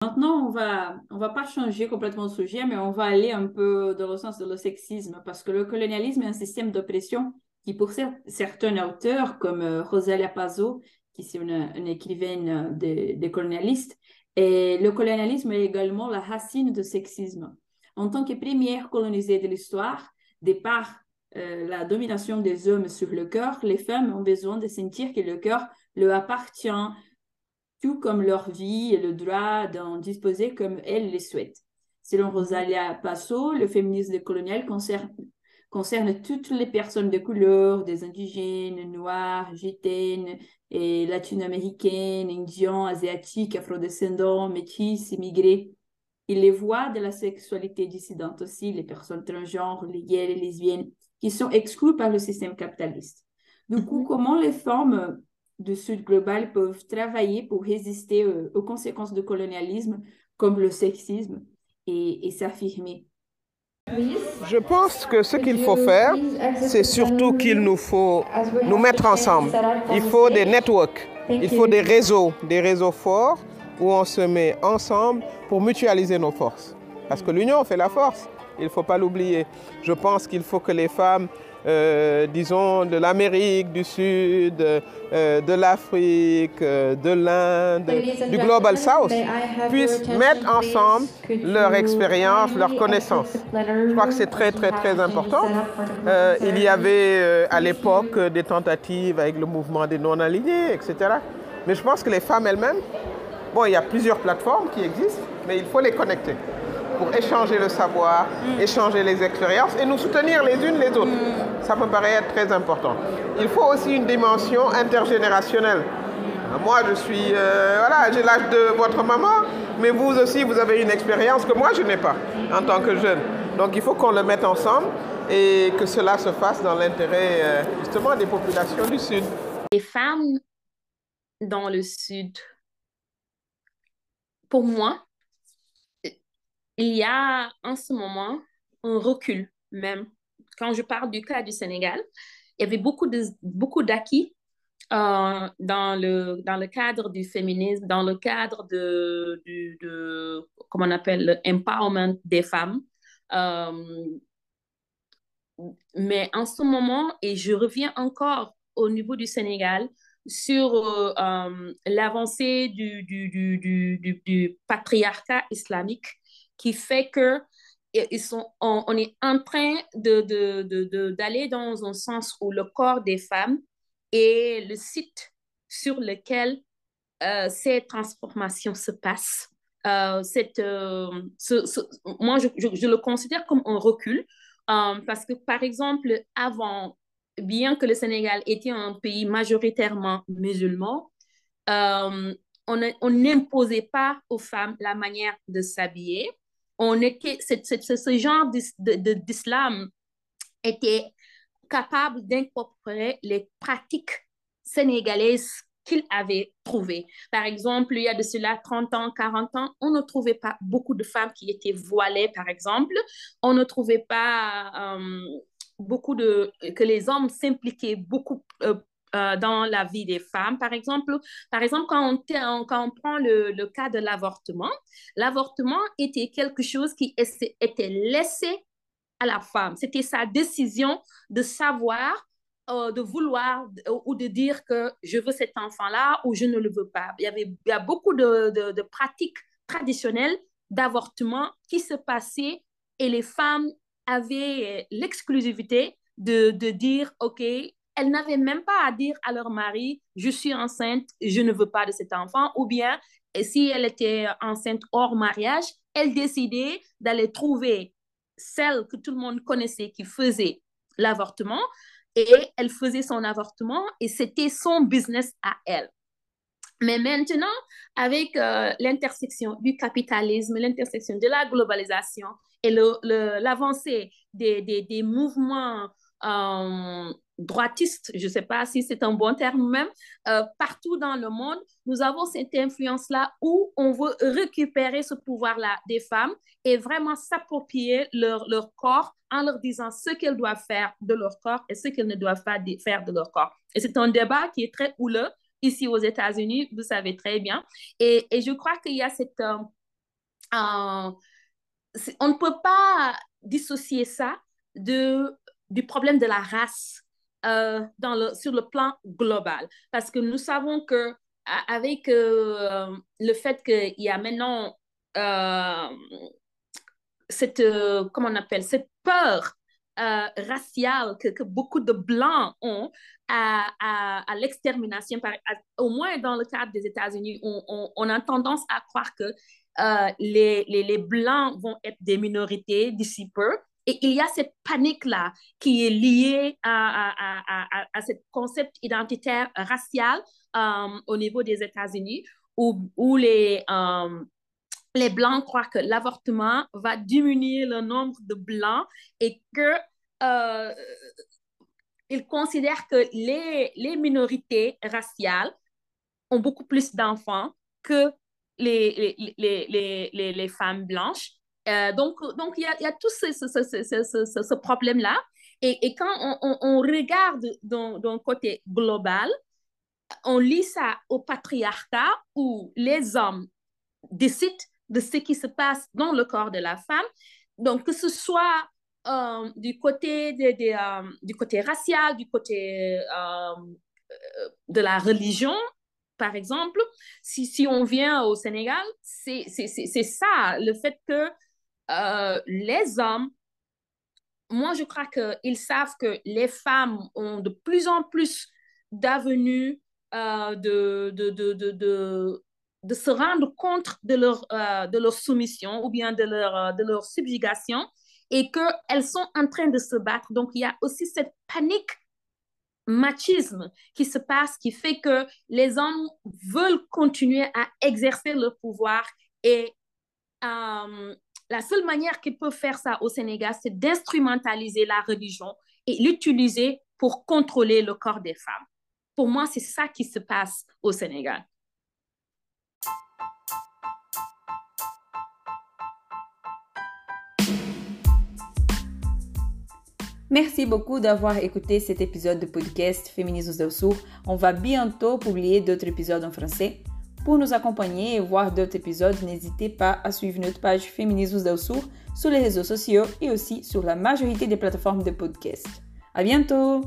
Maintenant, 0.00 0.46
on 0.46 0.50
va, 0.50 0.94
on 1.10 1.18
va 1.18 1.30
pas 1.30 1.44
changer 1.44 1.88
complètement 1.88 2.26
de 2.26 2.30
sujet, 2.30 2.64
mais 2.68 2.76
on 2.76 2.92
va 2.92 3.04
aller 3.04 3.32
un 3.32 3.46
peu 3.46 3.94
dans 3.98 4.08
le 4.08 4.16
sens 4.16 4.38
de 4.38 4.44
le 4.44 4.56
sexisme, 4.56 5.20
parce 5.24 5.42
que 5.42 5.50
le 5.50 5.64
colonialisme 5.64 6.22
est 6.22 6.26
un 6.26 6.32
système 6.32 6.70
d'oppression 6.70 7.32
qui, 7.64 7.74
pour 7.74 7.90
certains 8.26 8.88
auteurs, 8.88 9.38
comme 9.38 9.62
euh, 9.62 9.82
Rosalia 9.82 10.28
Pazzo, 10.28 10.82
qui 11.12 11.22
est 11.22 11.34
une, 11.34 11.72
une 11.76 11.86
écrivaine 11.88 12.76
des, 12.76 13.14
des 13.14 13.30
colonialistes, 13.30 13.96
et 14.36 14.78
le 14.78 14.90
colonialisme 14.90 15.52
est 15.52 15.64
également 15.64 16.08
la 16.08 16.20
racine 16.20 16.72
du 16.72 16.82
sexisme. 16.82 17.56
En 17.96 18.08
tant 18.08 18.24
que 18.24 18.32
première 18.32 18.90
colonisée 18.90 19.38
de 19.38 19.46
l'histoire, 19.46 20.10
départ 20.42 21.00
euh, 21.36 21.66
la 21.68 21.84
domination 21.84 22.40
des 22.40 22.68
hommes 22.68 22.88
sur 22.88 23.08
le 23.08 23.26
cœur, 23.26 23.58
les 23.62 23.78
femmes 23.78 24.14
ont 24.14 24.22
besoin 24.22 24.58
de 24.58 24.68
sentir 24.68 25.12
que 25.12 25.20
le 25.20 25.36
cœur 25.36 25.66
leur 25.94 26.14
appartient, 26.14 26.68
tout 27.80 28.00
comme 28.00 28.22
leur 28.22 28.50
vie 28.50 28.94
et 28.94 29.00
le 29.00 29.12
droit 29.12 29.66
d'en 29.68 29.98
disposer 29.98 30.54
comme 30.54 30.80
elles 30.84 31.12
le 31.12 31.18
souhaitent. 31.18 31.58
Selon 32.02 32.30
Rosalia 32.30 32.94
Passo, 32.94 33.52
le 33.52 33.66
féminisme 33.66 34.20
colonial 34.20 34.66
concerne, 34.66 35.10
concerne 35.74 36.22
toutes 36.22 36.50
les 36.50 36.66
personnes 36.66 37.10
de 37.10 37.18
couleur, 37.18 37.82
des 37.82 38.04
indigènes, 38.04 38.92
noirs, 38.92 39.52
gitanes 39.56 40.38
et 40.70 41.04
latino-américaines, 41.06 42.30
indiens, 42.30 42.86
asiatiques, 42.86 43.56
afrodescendants, 43.56 44.48
métis, 44.48 45.10
immigrés. 45.10 45.72
Il 46.28 46.42
les 46.42 46.52
voit 46.52 46.90
de 46.90 47.00
la 47.00 47.10
sexualité 47.10 47.88
dissidente 47.88 48.40
aussi, 48.42 48.72
les 48.72 48.84
personnes 48.84 49.24
transgenres, 49.24 49.84
les 49.86 50.04
gays, 50.04 50.28
les 50.28 50.36
lesbiennes, 50.36 50.92
qui 51.20 51.32
sont 51.32 51.50
exclus 51.50 51.96
par 51.96 52.08
le 52.08 52.20
système 52.20 52.54
capitaliste. 52.54 53.24
Du 53.68 53.84
coup, 53.84 54.02
mhm. 54.02 54.06
comment 54.06 54.40
les 54.40 54.52
formes 54.52 55.20
du 55.58 55.74
Sud 55.74 56.04
global 56.04 56.52
peuvent 56.52 56.86
travailler 56.86 57.42
pour 57.42 57.64
résister 57.64 58.22
euh, 58.22 58.48
aux 58.54 58.62
conséquences 58.62 59.12
du 59.12 59.24
colonialisme 59.24 60.04
comme 60.36 60.60
le 60.60 60.70
sexisme 60.70 61.44
et, 61.88 62.30
s'affirmer? 62.30 63.08
Je 64.48 64.56
pense 64.58 65.06
que 65.06 65.22
ce 65.22 65.36
qu'il 65.36 65.58
faut 65.64 65.76
faire, 65.76 66.14
c'est 66.60 66.84
surtout 66.84 67.32
qu'il 67.34 67.60
nous 67.60 67.76
faut 67.76 68.24
nous 68.64 68.78
mettre 68.78 69.06
ensemble. 69.06 69.50
Il 69.92 70.02
faut 70.02 70.30
des 70.30 70.44
networks, 70.44 71.08
il 71.28 71.48
faut 71.48 71.66
des 71.66 71.80
réseaux, 71.80 72.32
des 72.48 72.60
réseaux 72.60 72.92
forts 72.92 73.38
où 73.80 73.90
on 73.92 74.04
se 74.04 74.20
met 74.20 74.56
ensemble 74.62 75.22
pour 75.48 75.60
mutualiser 75.60 76.18
nos 76.18 76.30
forces. 76.30 76.76
Parce 77.08 77.22
que 77.22 77.30
l'union 77.30 77.62
fait 77.64 77.76
la 77.76 77.88
force. 77.88 78.28
Il 78.58 78.64
ne 78.64 78.68
faut 78.68 78.84
pas 78.84 78.96
l'oublier. 78.96 79.46
Je 79.82 79.92
pense 79.92 80.28
qu'il 80.28 80.42
faut 80.42 80.60
que 80.60 80.70
les 80.70 80.86
femmes, 80.86 81.26
euh, 81.66 82.26
disons, 82.26 82.84
de 82.84 82.98
l'Amérique 82.98 83.72
du 83.72 83.84
Sud, 83.84 84.60
euh, 84.60 85.40
de 85.40 85.52
l'Afrique, 85.54 86.60
euh, 86.60 86.94
de 86.94 87.10
l'Inde, 87.10 87.90
du 88.30 88.36
Global 88.36 88.76
South, 88.76 89.12
puissent 89.70 90.06
mettre 90.08 90.46
ensemble 90.54 91.06
leur 91.42 91.74
expérience, 91.74 92.54
leurs 92.54 92.76
connaissances. 92.76 93.32
Je 93.54 93.92
crois 93.92 94.06
que 94.06 94.12
c'est 94.12 94.26
très, 94.26 94.52
très, 94.52 94.72
très 94.72 95.00
important. 95.00 95.46
il 96.42 96.58
y 96.58 96.68
avait 96.68 97.46
à 97.48 97.60
l'époque 97.60 98.18
des 98.18 98.42
tentatives 98.42 99.18
avec 99.18 99.38
le 99.38 99.46
mouvement 99.46 99.86
des 99.86 99.98
non-alignés, 99.98 100.74
etc. 100.74 100.94
Mais 101.66 101.74
je 101.74 101.82
pense 101.82 102.02
que 102.02 102.10
les 102.10 102.20
femmes 102.20 102.46
elles-mêmes, 102.46 102.76
bon, 103.54 103.64
il 103.64 103.72
y 103.72 103.76
a 103.76 103.82
plusieurs 103.82 104.18
plateformes 104.18 104.68
qui 104.74 104.82
existent, 104.82 105.22
mais 105.48 105.56
il 105.56 105.64
faut 105.64 105.80
les 105.80 105.92
connecter 105.92 106.34
pour 106.98 107.14
échanger 107.14 107.58
le 107.58 107.68
savoir, 107.68 108.26
mm. 108.26 108.60
échanger 108.60 109.02
les 109.02 109.22
expériences 109.22 109.72
et 109.80 109.86
nous 109.86 109.98
soutenir 109.98 110.42
les 110.42 110.54
unes 110.54 110.78
les 110.78 110.90
autres. 110.90 111.06
Mm. 111.06 111.62
Ça 111.62 111.76
me 111.76 111.86
paraît 111.86 112.12
être 112.12 112.32
très 112.32 112.50
important. 112.52 112.94
Il 113.40 113.48
faut 113.48 113.64
aussi 113.64 113.94
une 113.94 114.06
dimension 114.06 114.68
intergénérationnelle. 114.70 115.82
Moi, 116.62 116.80
je 116.88 116.94
suis, 116.94 117.32
euh, 117.32 117.76
voilà, 117.78 118.12
j'ai 118.12 118.22
l'âge 118.22 118.48
de 118.50 118.76
votre 118.76 119.02
maman, 119.02 119.42
mais 119.80 119.90
vous 119.90 120.16
aussi, 120.18 120.44
vous 120.44 120.58
avez 120.58 120.82
une 120.82 120.90
expérience 120.90 121.44
que 121.44 121.52
moi, 121.52 121.70
je 121.74 121.82
n'ai 121.82 121.96
pas 121.96 122.14
en 122.52 122.62
tant 122.62 122.80
que 122.80 122.96
jeune. 122.96 123.18
Donc, 123.58 123.74
il 123.74 123.82
faut 123.82 123.94
qu'on 123.94 124.12
le 124.12 124.22
mette 124.22 124.44
ensemble 124.44 124.86
et 125.30 125.72
que 125.78 125.86
cela 125.86 126.18
se 126.18 126.30
fasse 126.32 126.62
dans 126.62 126.74
l'intérêt 126.74 127.40
euh, 127.42 127.62
justement 127.80 128.14
des 128.14 128.26
populations 128.26 128.86
du 128.86 128.98
Sud. 128.98 129.24
Les 129.72 129.80
femmes 129.80 130.38
dans 131.40 131.68
le 131.68 131.82
Sud, 131.82 132.36
pour 134.48 134.64
moi, 134.64 134.98
il 136.76 136.94
y 136.96 137.02
a 137.02 137.50
en 137.62 137.76
ce 137.76 137.92
moment 137.92 138.40
un 138.82 138.98
recul 138.98 139.50
même. 139.72 140.06
Quand 140.58 140.72
je 140.72 140.82
parle 140.82 141.10
du 141.10 141.22
cas 141.22 141.42
du 141.42 141.50
Sénégal, 141.52 142.00
il 142.58 142.64
y 142.64 142.66
avait 142.66 142.78
beaucoup 142.78 143.06
de 143.08 143.22
beaucoup 143.42 143.82
d'acquis 143.82 144.34
euh, 144.92 145.48
dans 145.58 146.00
le 146.00 146.42
dans 146.44 146.56
le 146.56 146.66
cadre 146.66 147.08
du 147.10 147.24
féminisme, 147.24 147.86
dans 147.86 148.02
le 148.02 148.16
cadre 148.16 148.64
de, 148.68 149.42
de, 149.46 149.76
de 149.80 150.48
comment 150.68 150.86
on 150.86 150.90
appelle 150.90 151.40
l'empowerment 151.44 152.16
des 152.24 152.42
femmes. 152.42 152.82
Euh, 153.32 154.18
mais 155.94 156.30
en 156.34 156.46
ce 156.46 156.62
moment, 156.62 157.12
et 157.22 157.36
je 157.36 157.52
reviens 157.52 157.92
encore 157.96 158.56
au 158.76 158.88
niveau 158.90 159.16
du 159.16 159.26
Sénégal, 159.26 159.88
sur 160.26 160.74
euh, 161.18 161.72
l'avancée 161.86 162.68
du, 162.68 163.02
du, 163.04 163.28
du, 163.28 164.22
du, 164.24 164.58
patriarcat 164.66 165.44
islamique 165.50 166.06
qui 166.56 166.72
fait 166.72 167.10
que 167.10 167.40
ils 168.10 168.20
sont, 168.20 168.46
on, 168.60 168.96
est 168.96 169.16
en 169.22 169.38
train 169.38 169.76
de, 169.94 170.20
de, 170.20 171.10
d'aller 171.10 171.48
dans 171.48 171.84
un 171.84 171.92
sens 171.92 172.36
où 172.40 172.50
le 172.50 172.64
corps 172.64 173.02
des 173.02 173.18
femmes 173.18 173.58
est 174.12 174.66
le 174.68 174.74
site 174.74 175.32
sur 175.68 176.00
lequel 176.00 176.60
euh, 177.22 177.48
ces 177.48 177.82
transformations 177.86 178.74
se 178.74 178.90
passent. 178.90 179.48
Euh, 179.86 180.22
cette, 180.22 180.58
euh, 180.58 181.08
moi, 182.20 182.38
je, 182.38 182.48
je, 182.56 182.86
le 182.86 182.96
considère 182.96 183.46
comme 183.46 183.62
un 183.66 183.78
recul 183.78 184.26
parce 184.66 185.26
que, 185.26 185.34
par 185.34 185.62
exemple, 185.62 186.22
avant, 186.34 186.96
bien 187.38 187.76
que 187.76 187.86
le 187.86 187.94
Sénégal 187.94 188.42
était 188.46 188.70
un 188.70 188.94
pays 188.94 189.26
majoritairement 189.26 190.22
musulman, 190.26 191.10
on 191.68 193.10
n'imposait 193.10 193.88
pas 193.92 194.18
aux 194.30 194.38
femmes 194.38 194.76
la 194.80 194.94
manière 194.94 195.36
de 195.48 195.60
s'habiller 195.60 196.30
on 196.78 197.00
était, 197.00 197.38
ce 197.40 198.18
genre 198.18 198.50
d'islam 198.78 199.88
était 200.62 201.04
capable 201.68 202.26
d'incorporer 202.26 203.18
les 203.22 203.48
pratiques 203.60 204.26
sénégalaises 204.62 205.50
qu'il 205.84 206.02
avait 206.10 206.52
trouvées. 206.64 207.06
Par 207.30 207.44
exemple, 207.44 207.96
il 207.96 208.04
y 208.04 208.08
a 208.08 208.14
de 208.14 208.22
cela 208.22 208.58
30 208.64 208.94
ans, 208.94 209.10
40 209.10 209.54
ans, 209.56 209.74
on 209.80 209.90
ne 209.90 210.00
trouvait 210.00 210.34
pas 210.34 210.56
beaucoup 210.60 210.94
de 210.94 211.04
femmes 211.04 211.32
qui 211.34 211.50
étaient 211.50 211.72
voilées, 211.72 212.30
par 212.34 212.48
exemple. 212.48 212.94
On 213.42 213.52
ne 213.52 213.64
trouvait 213.64 214.04
pas 214.08 214.96
euh, 214.96 215.20
beaucoup 215.78 216.14
de... 216.14 216.50
que 216.74 216.84
les 216.84 217.08
hommes 217.08 217.28
s'impliquaient 217.28 217.96
beaucoup 217.96 218.42
euh, 218.62 218.74
euh, 219.14 219.36
dans 219.36 219.64
la 219.64 219.84
vie 219.84 220.04
des 220.04 220.18
femmes. 220.18 220.58
Par 220.58 220.72
exemple, 220.72 221.18
par 221.50 221.62
exemple 221.62 221.86
quand, 221.88 222.10
on, 222.10 222.64
quand 222.64 222.84
on 222.84 222.90
prend 222.90 223.18
le, 223.18 223.52
le 223.52 223.66
cas 223.66 223.88
de 223.88 223.98
l'avortement, 223.98 224.70
l'avortement 225.16 225.80
était 225.98 226.28
quelque 226.28 226.62
chose 226.62 226.94
qui 226.94 227.14
était 227.16 227.88
laissé 227.88 228.64
à 229.20 229.26
la 229.26 229.40
femme. 229.40 229.76
C'était 229.76 230.02
sa 230.02 230.26
décision 230.26 231.00
de 231.30 231.42
savoir, 231.42 232.26
euh, 232.70 232.92
de 232.92 233.00
vouloir 233.00 233.66
ou 234.04 234.14
de 234.14 234.26
dire 234.26 234.64
que 234.64 234.92
je 235.02 235.18
veux 235.18 235.32
cet 235.32 235.52
enfant-là 235.56 236.20
ou 236.24 236.34
je 236.34 236.44
ne 236.46 236.58
le 236.58 236.70
veux 236.70 236.88
pas. 236.88 237.14
Il 237.18 237.24
y, 237.24 237.26
avait, 237.26 237.42
il 237.42 237.68
y 237.68 237.72
a 237.72 237.78
beaucoup 237.78 238.14
de, 238.14 238.50
de, 238.50 238.72
de 238.72 238.82
pratiques 238.82 239.36
traditionnelles 239.66 240.36
d'avortement 240.70 241.50
qui 241.68 241.80
se 241.80 241.94
passaient 241.94 242.62
et 242.98 243.08
les 243.08 243.22
femmes 243.22 243.70
avaient 244.06 244.86
l'exclusivité 244.90 245.96
de, 246.18 246.50
de, 246.50 246.70
dire, 246.70 247.12
OK, 247.20 247.42
elles 247.96 248.10
n'avaient 248.10 248.36
même 248.36 248.64
pas 248.64 248.86
à 248.86 248.92
dire 248.92 249.16
à 249.22 249.32
leur 249.32 249.50
mari, 249.50 250.02
je 250.16 250.30
suis 250.30 250.54
enceinte, 250.54 251.08
je 251.20 251.40
ne 251.40 251.52
veux 251.52 251.70
pas 251.70 251.86
de 251.86 251.92
cet 251.92 252.12
enfant, 252.12 252.50
ou 252.56 252.66
bien 252.66 252.98
si 253.42 253.68
elle 253.68 253.84
était 253.84 254.26
enceinte 254.40 254.82
hors 254.92 255.16
mariage, 255.16 255.64
elle 255.94 256.14
décidait 256.14 256.80
d'aller 257.00 257.32
trouver 257.32 257.94
celle 258.36 258.86
que 258.86 258.96
tout 258.96 259.12
le 259.12 259.16
monde 259.16 259.42
connaissait 259.44 259.90
qui 259.90 260.04
faisait 260.04 260.60
l'avortement 260.98 261.60
et 262.16 262.52
elle 262.56 262.70
faisait 262.70 263.02
son 263.02 263.24
avortement 263.24 263.84
et 264.00 264.08
c'était 264.08 264.48
son 264.48 264.82
business 264.82 265.32
à 265.42 265.56
elle. 265.66 265.90
Mais 266.80 266.98
maintenant, 266.98 267.46
avec 267.96 268.36
euh, 268.36 268.72
l'intersection 268.80 269.56
du 269.60 269.76
capitalisme, 269.76 270.56
l'intersection 270.58 271.16
de 271.18 271.28
la 271.28 271.46
globalisation 271.46 272.28
et 272.62 272.70
l'avancée 272.70 274.10
des, 274.32 274.62
des, 274.62 274.82
des, 274.82 275.02
mouvements 275.02 275.88
euh, 276.24 277.12
droitistes, 277.38 278.12
je 278.14 278.24
ne 278.24 278.30
sais 278.30 278.42
pas 278.42 278.64
si 278.66 278.82
c'est 278.82 279.02
un 279.02 279.12
bon 279.12 279.34
terme 279.34 279.68
même, 279.68 279.88
euh, 280.28 280.44
partout 280.58 280.96
dans 280.96 281.16
le 281.16 281.28
monde, 281.28 281.58
nous 281.86 282.00
avons 282.02 282.26
cette 282.26 282.54
influence-là 282.54 283.32
où 283.40 283.72
on 283.76 283.92
veut 283.92 284.14
récupérer 284.20 285.02
ce 285.02 285.14
pouvoir-là 285.14 285.76
des 285.88 286.00
femmes 286.00 286.34
et 286.64 286.76
vraiment 286.76 287.16
s'approprier 287.16 288.08
leur, 288.12 288.48
leur 288.48 288.74
corps 288.74 289.16
en 289.30 289.42
leur 289.42 289.58
disant 289.58 289.90
ce 289.90 290.10
qu'elles 290.14 290.36
doivent 290.36 290.62
faire 290.66 290.92
de 291.00 291.14
leur 291.14 291.40
corps 291.40 291.64
et 291.68 291.74
ce 291.74 291.88
qu'elles 291.88 292.06
ne 292.06 292.14
doivent 292.14 292.44
pas 292.44 292.58
faire 292.82 293.04
de 293.04 293.12
leur 293.12 293.32
corps. 293.32 293.52
Et 293.74 293.80
c'est 293.80 293.96
un 293.96 294.08
débat 294.08 294.48
qui 294.54 294.62
est 294.62 294.72
très 294.72 294.94
houleux 294.98 295.28
ici 295.62 295.88
aux 295.88 295.98
États-Unis, 295.98 296.68
vous 296.72 296.82
savez 296.82 297.16
très 297.16 297.40
bien. 297.40 297.64
Et, 297.98 298.26
et 298.30 298.42
je 298.42 298.52
crois 298.52 298.76
qu'il 298.78 298.96
y 298.96 299.02
a 299.02 299.10
cette... 299.10 299.40
Euh, 299.40 299.58
on 302.20 302.28
ne 302.28 302.38
peut 302.38 302.54
pas 302.62 303.16
dissocier 303.42 304.04
ça 304.04 304.36
de, 304.74 305.34
du 305.70 305.86
problème 305.86 306.18
de 306.18 306.26
la 306.26 306.38
race 306.38 307.03
euh, 307.44 307.80
dans 307.98 308.14
le, 308.14 308.34
sur 308.34 308.52
le 308.52 308.68
plan 308.68 308.94
global. 309.06 309.68
Parce 309.90 310.10
que 310.10 310.18
nous 310.18 310.38
savons 310.38 310.84
que 310.84 311.14
avec 311.68 312.06
le 312.06 313.34
fait 313.34 313.62
qu'il 313.62 313.94
y 313.98 314.08
a 314.08 314.16
maintenant 314.16 314.76
cette, 317.28 317.62
comment 318.12 318.28
on 318.28 318.36
appelle, 318.36 318.62
cette 318.62 318.88
peur 319.02 319.54
euh, 320.00 320.26
raciale 320.48 321.16
que, 321.20 321.28
que, 321.28 321.44
beaucoup 321.44 321.78
de 321.78 321.92
Blancs 321.92 322.54
ont 322.60 322.90
à, 323.28 323.68
à, 323.78 324.24
à 324.28 324.34
l'extermination, 324.34 325.20
au 325.78 325.88
moins 325.88 326.18
dans 326.18 326.34
le 326.34 326.44
cadre 326.44 326.72
des 326.72 326.84
États-Unis, 326.84 327.38
on, 327.44 327.92
on, 327.94 328.08
a 328.08 328.20
tendance 328.20 328.62
à 328.68 328.80
croire 328.80 329.14
que 329.14 329.22
euh, 329.22 330.12
les, 330.18 330.64
les, 330.66 330.82
les, 330.82 330.98
Blancs 330.98 331.60
vont 331.62 331.76
être 331.84 331.96
des 332.00 332.18
minorités 332.18 332.90
d'ici 332.90 333.30
peu. 333.32 333.56
Et 333.86 333.98
il 334.02 334.12
y 334.12 334.20
a 334.20 334.26
cette 334.28 334.54
panique-là 334.64 335.32
qui 335.60 335.86
est 335.86 335.90
liée 335.90 336.58
à, 336.62 337.10
à, 337.10 337.66
à, 337.82 337.86
à 337.92 338.00
ce 338.00 338.12
concept 338.30 338.76
identitaire 338.82 339.50
racial 339.54 340.22
euh, 340.56 341.00
au 341.06 341.16
niveau 341.16 341.42
des 341.42 341.62
États-Unis, 341.62 342.24
où, 342.56 342.90
où 342.96 343.16
les, 343.16 343.62
euh, 343.68 344.24
les 344.94 345.10
Blancs 345.10 345.44
croient 345.44 345.66
que 345.66 345.80
l'avortement 345.80 346.66
va 346.72 346.96
diminuer 346.96 347.66
le 347.66 347.80
nombre 347.80 348.16
de 348.22 348.34
Blancs 348.34 348.86
et 349.20 349.42
que 349.54 349.74
euh, 350.22 350.74
ils 352.08 352.26
considèrent 352.26 352.86
que 352.88 353.04
les, 353.12 353.72
les 353.76 353.96
minorités 353.96 354.78
raciales 354.82 355.52
ont 356.30 356.38
beaucoup 356.38 356.64
plus 356.64 356.94
d'enfants 356.94 357.52
que 357.82 358.12
les, 358.58 359.16
les, 359.36 359.66
les, 359.68 360.10
les, 360.12 360.32
les 360.32 360.48
femmes 360.48 360.84
blanches. 360.86 361.32
Euh, 361.68 361.92
donc, 361.92 362.20
donc 362.36 362.54
il 362.56 362.62
y 362.62 362.66
a, 362.66 362.82
y 362.82 362.86
a 362.86 362.92
tout 362.92 363.08
ce, 363.08 363.32
ce, 363.32 363.46
ce, 363.46 364.42
ce 364.42 364.54
problème-là. 364.54 365.18
Et, 365.62 365.78
et, 365.86 365.94
quand 365.94 366.12
on, 366.20 366.38
on, 366.42 366.58
on 366.60 366.80
regarde 366.80 367.46
d'un 367.62 368.18
côté 368.18 368.62
global, 368.68 369.30
on 370.24 370.38
lit 370.38 370.62
ça 370.62 370.98
au 371.08 371.20
patriarcat 371.20 372.12
où 372.34 372.72
les 372.76 373.16
hommes 373.16 373.46
décident 374.10 374.52
de 374.90 375.00
ce 375.00 375.16
qui 375.16 375.34
se 375.34 375.46
passe 375.46 375.88
dans 375.94 376.12
le 376.12 376.24
corps 376.24 376.50
de 376.50 376.58
la 376.58 376.76
femme. 376.76 377.06
Donc, 377.56 377.84
que 377.84 377.92
ce 377.92 378.08
soit 378.08 378.68
euh, 379.06 379.50
du, 379.56 379.78
côté 379.78 380.32
de, 380.34 380.44
euh, 380.44 381.10
du 381.22 381.34
côté 381.34 381.62
racial, 381.62 382.16
du 382.16 382.28
côté 382.28 382.98
de 384.68 384.80
la 384.80 384.98
religion, 384.98 385.54
par 386.16 386.36
exemple, 386.36 386.80
si, 387.22 387.46
si 387.46 387.66
on 387.66 387.84
vient 387.84 388.22
au 388.24 388.34
Sénégal, 388.34 388.84
c'est 389.02 389.44
ça, 389.48 390.58
le 390.58 390.74
fait 390.74 390.98
que 391.08 391.30
les 391.88 392.98
hommes, 392.98 393.30
moi 394.50 394.74
je 394.74 394.84
crois 394.84 395.06
qu'ils 395.06 395.58
savent 395.58 395.94
que 395.98 396.18
les 396.24 396.48
femmes 396.48 397.08
ont 397.14 397.40
de 397.40 397.50
plus 397.50 397.88
en 397.88 398.02
plus 398.02 398.48
d'avenues 398.92 399.80
de, 400.12 401.10
de, 401.10 401.30
de, 401.30 401.52
de, 401.52 402.44
de 402.84 402.94
se 402.94 403.10
rendre 403.10 403.54
compte 403.56 403.96
de 404.02 404.14
leur, 404.14 404.44
euh, 404.52 404.86
de 404.86 404.98
leur 404.98 405.14
soumission 405.14 405.84
ou 405.84 405.90
bien 405.90 406.12
de 406.12 406.22
leur, 406.22 406.54
euh, 406.54 406.72
de 406.72 406.84
leur 406.84 407.04
subjugation 407.04 407.86
et 408.30 408.50
qu'elles 408.50 409.04
sont 409.04 409.26
en 409.34 409.46
train 409.46 409.68
de 409.68 409.78
se 409.78 409.96
battre. 409.96 410.26
Donc, 410.30 410.50
il 410.54 410.60
y 410.60 410.64
a 410.64 410.76
aussi 410.82 411.06
cette 411.06 411.32
panique 411.46 411.90
machisme 412.86 413.70
qui 413.94 414.04
se 414.04 414.18
passe, 414.18 414.58
qui 414.58 414.70
fait 414.70 415.00
que 415.00 415.26
les 415.48 415.78
hommes 415.78 416.08
veulent 416.52 416.86
continuer 416.90 417.44
à 417.54 417.68
exercer 417.80 418.34
leur 418.34 418.58
pouvoir 418.58 419.06
et 419.42 419.72
euh, 420.44 421.14
la 421.50 421.60
seule 421.60 421.84
manière 421.84 422.20
qu'ils 422.20 422.38
peuvent 422.38 422.52
faire 422.52 422.78
ça 422.78 422.98
au 423.00 423.08
Sénégal, 423.08 423.54
c'est 423.62 423.78
d'instrumentaliser 423.78 424.86
la 424.86 425.00
religion 425.02 425.54
et 425.86 426.02
l'utiliser 426.02 426.80
pour 426.96 427.26
contrôler 427.26 427.82
le 427.82 427.94
corps 427.94 428.20
des 428.20 428.34
femmes. 428.34 428.66
Pour 429.14 429.28
moi, 429.28 429.46
c'est 429.46 429.60
ça 429.60 429.88
qui 429.88 430.04
se 430.04 430.18
passe 430.18 430.64
au 430.82 430.90
Sénégal. 430.92 431.44
Merci 440.30 440.66
beaucoup 440.66 440.98
d'avoir 440.98 441.36
écouté 441.36 441.78
cet 441.78 442.00
épisode 442.00 442.40
de 442.40 442.46
podcast 442.46 443.06
Féminismes 443.08 443.56
del 443.56 443.70
Sur. 443.70 443.94
On 444.26 444.34
va 444.34 444.52
bientôt 444.52 445.16
publier 445.18 445.60
d'autres 445.60 445.86
épisodes 445.86 446.24
en 446.24 446.32
français. 446.32 446.82
Pour 447.24 447.38
nous 447.38 447.54
accompagner 447.54 448.16
et 448.16 448.20
voir 448.20 448.52
d'autres 448.52 448.76
épisodes, 448.76 449.16
n'hésitez 449.22 449.70
pas 449.70 449.98
à 450.04 450.12
suivre 450.12 450.40
notre 450.40 450.60
page 450.60 450.82
Féminismes 450.82 451.42
del 451.42 451.58
Sur 451.58 451.82
sur 452.14 452.30
les 452.30 452.38
réseaux 452.38 452.64
sociaux 452.64 453.04
et 453.20 453.30
aussi 453.30 453.64
sur 453.64 453.82
la 453.82 453.96
majorité 453.96 454.46
des 454.46 454.56
plateformes 454.56 455.02
de 455.02 455.10
podcast. 455.10 455.66
À 456.14 456.22
bientôt! 456.22 456.82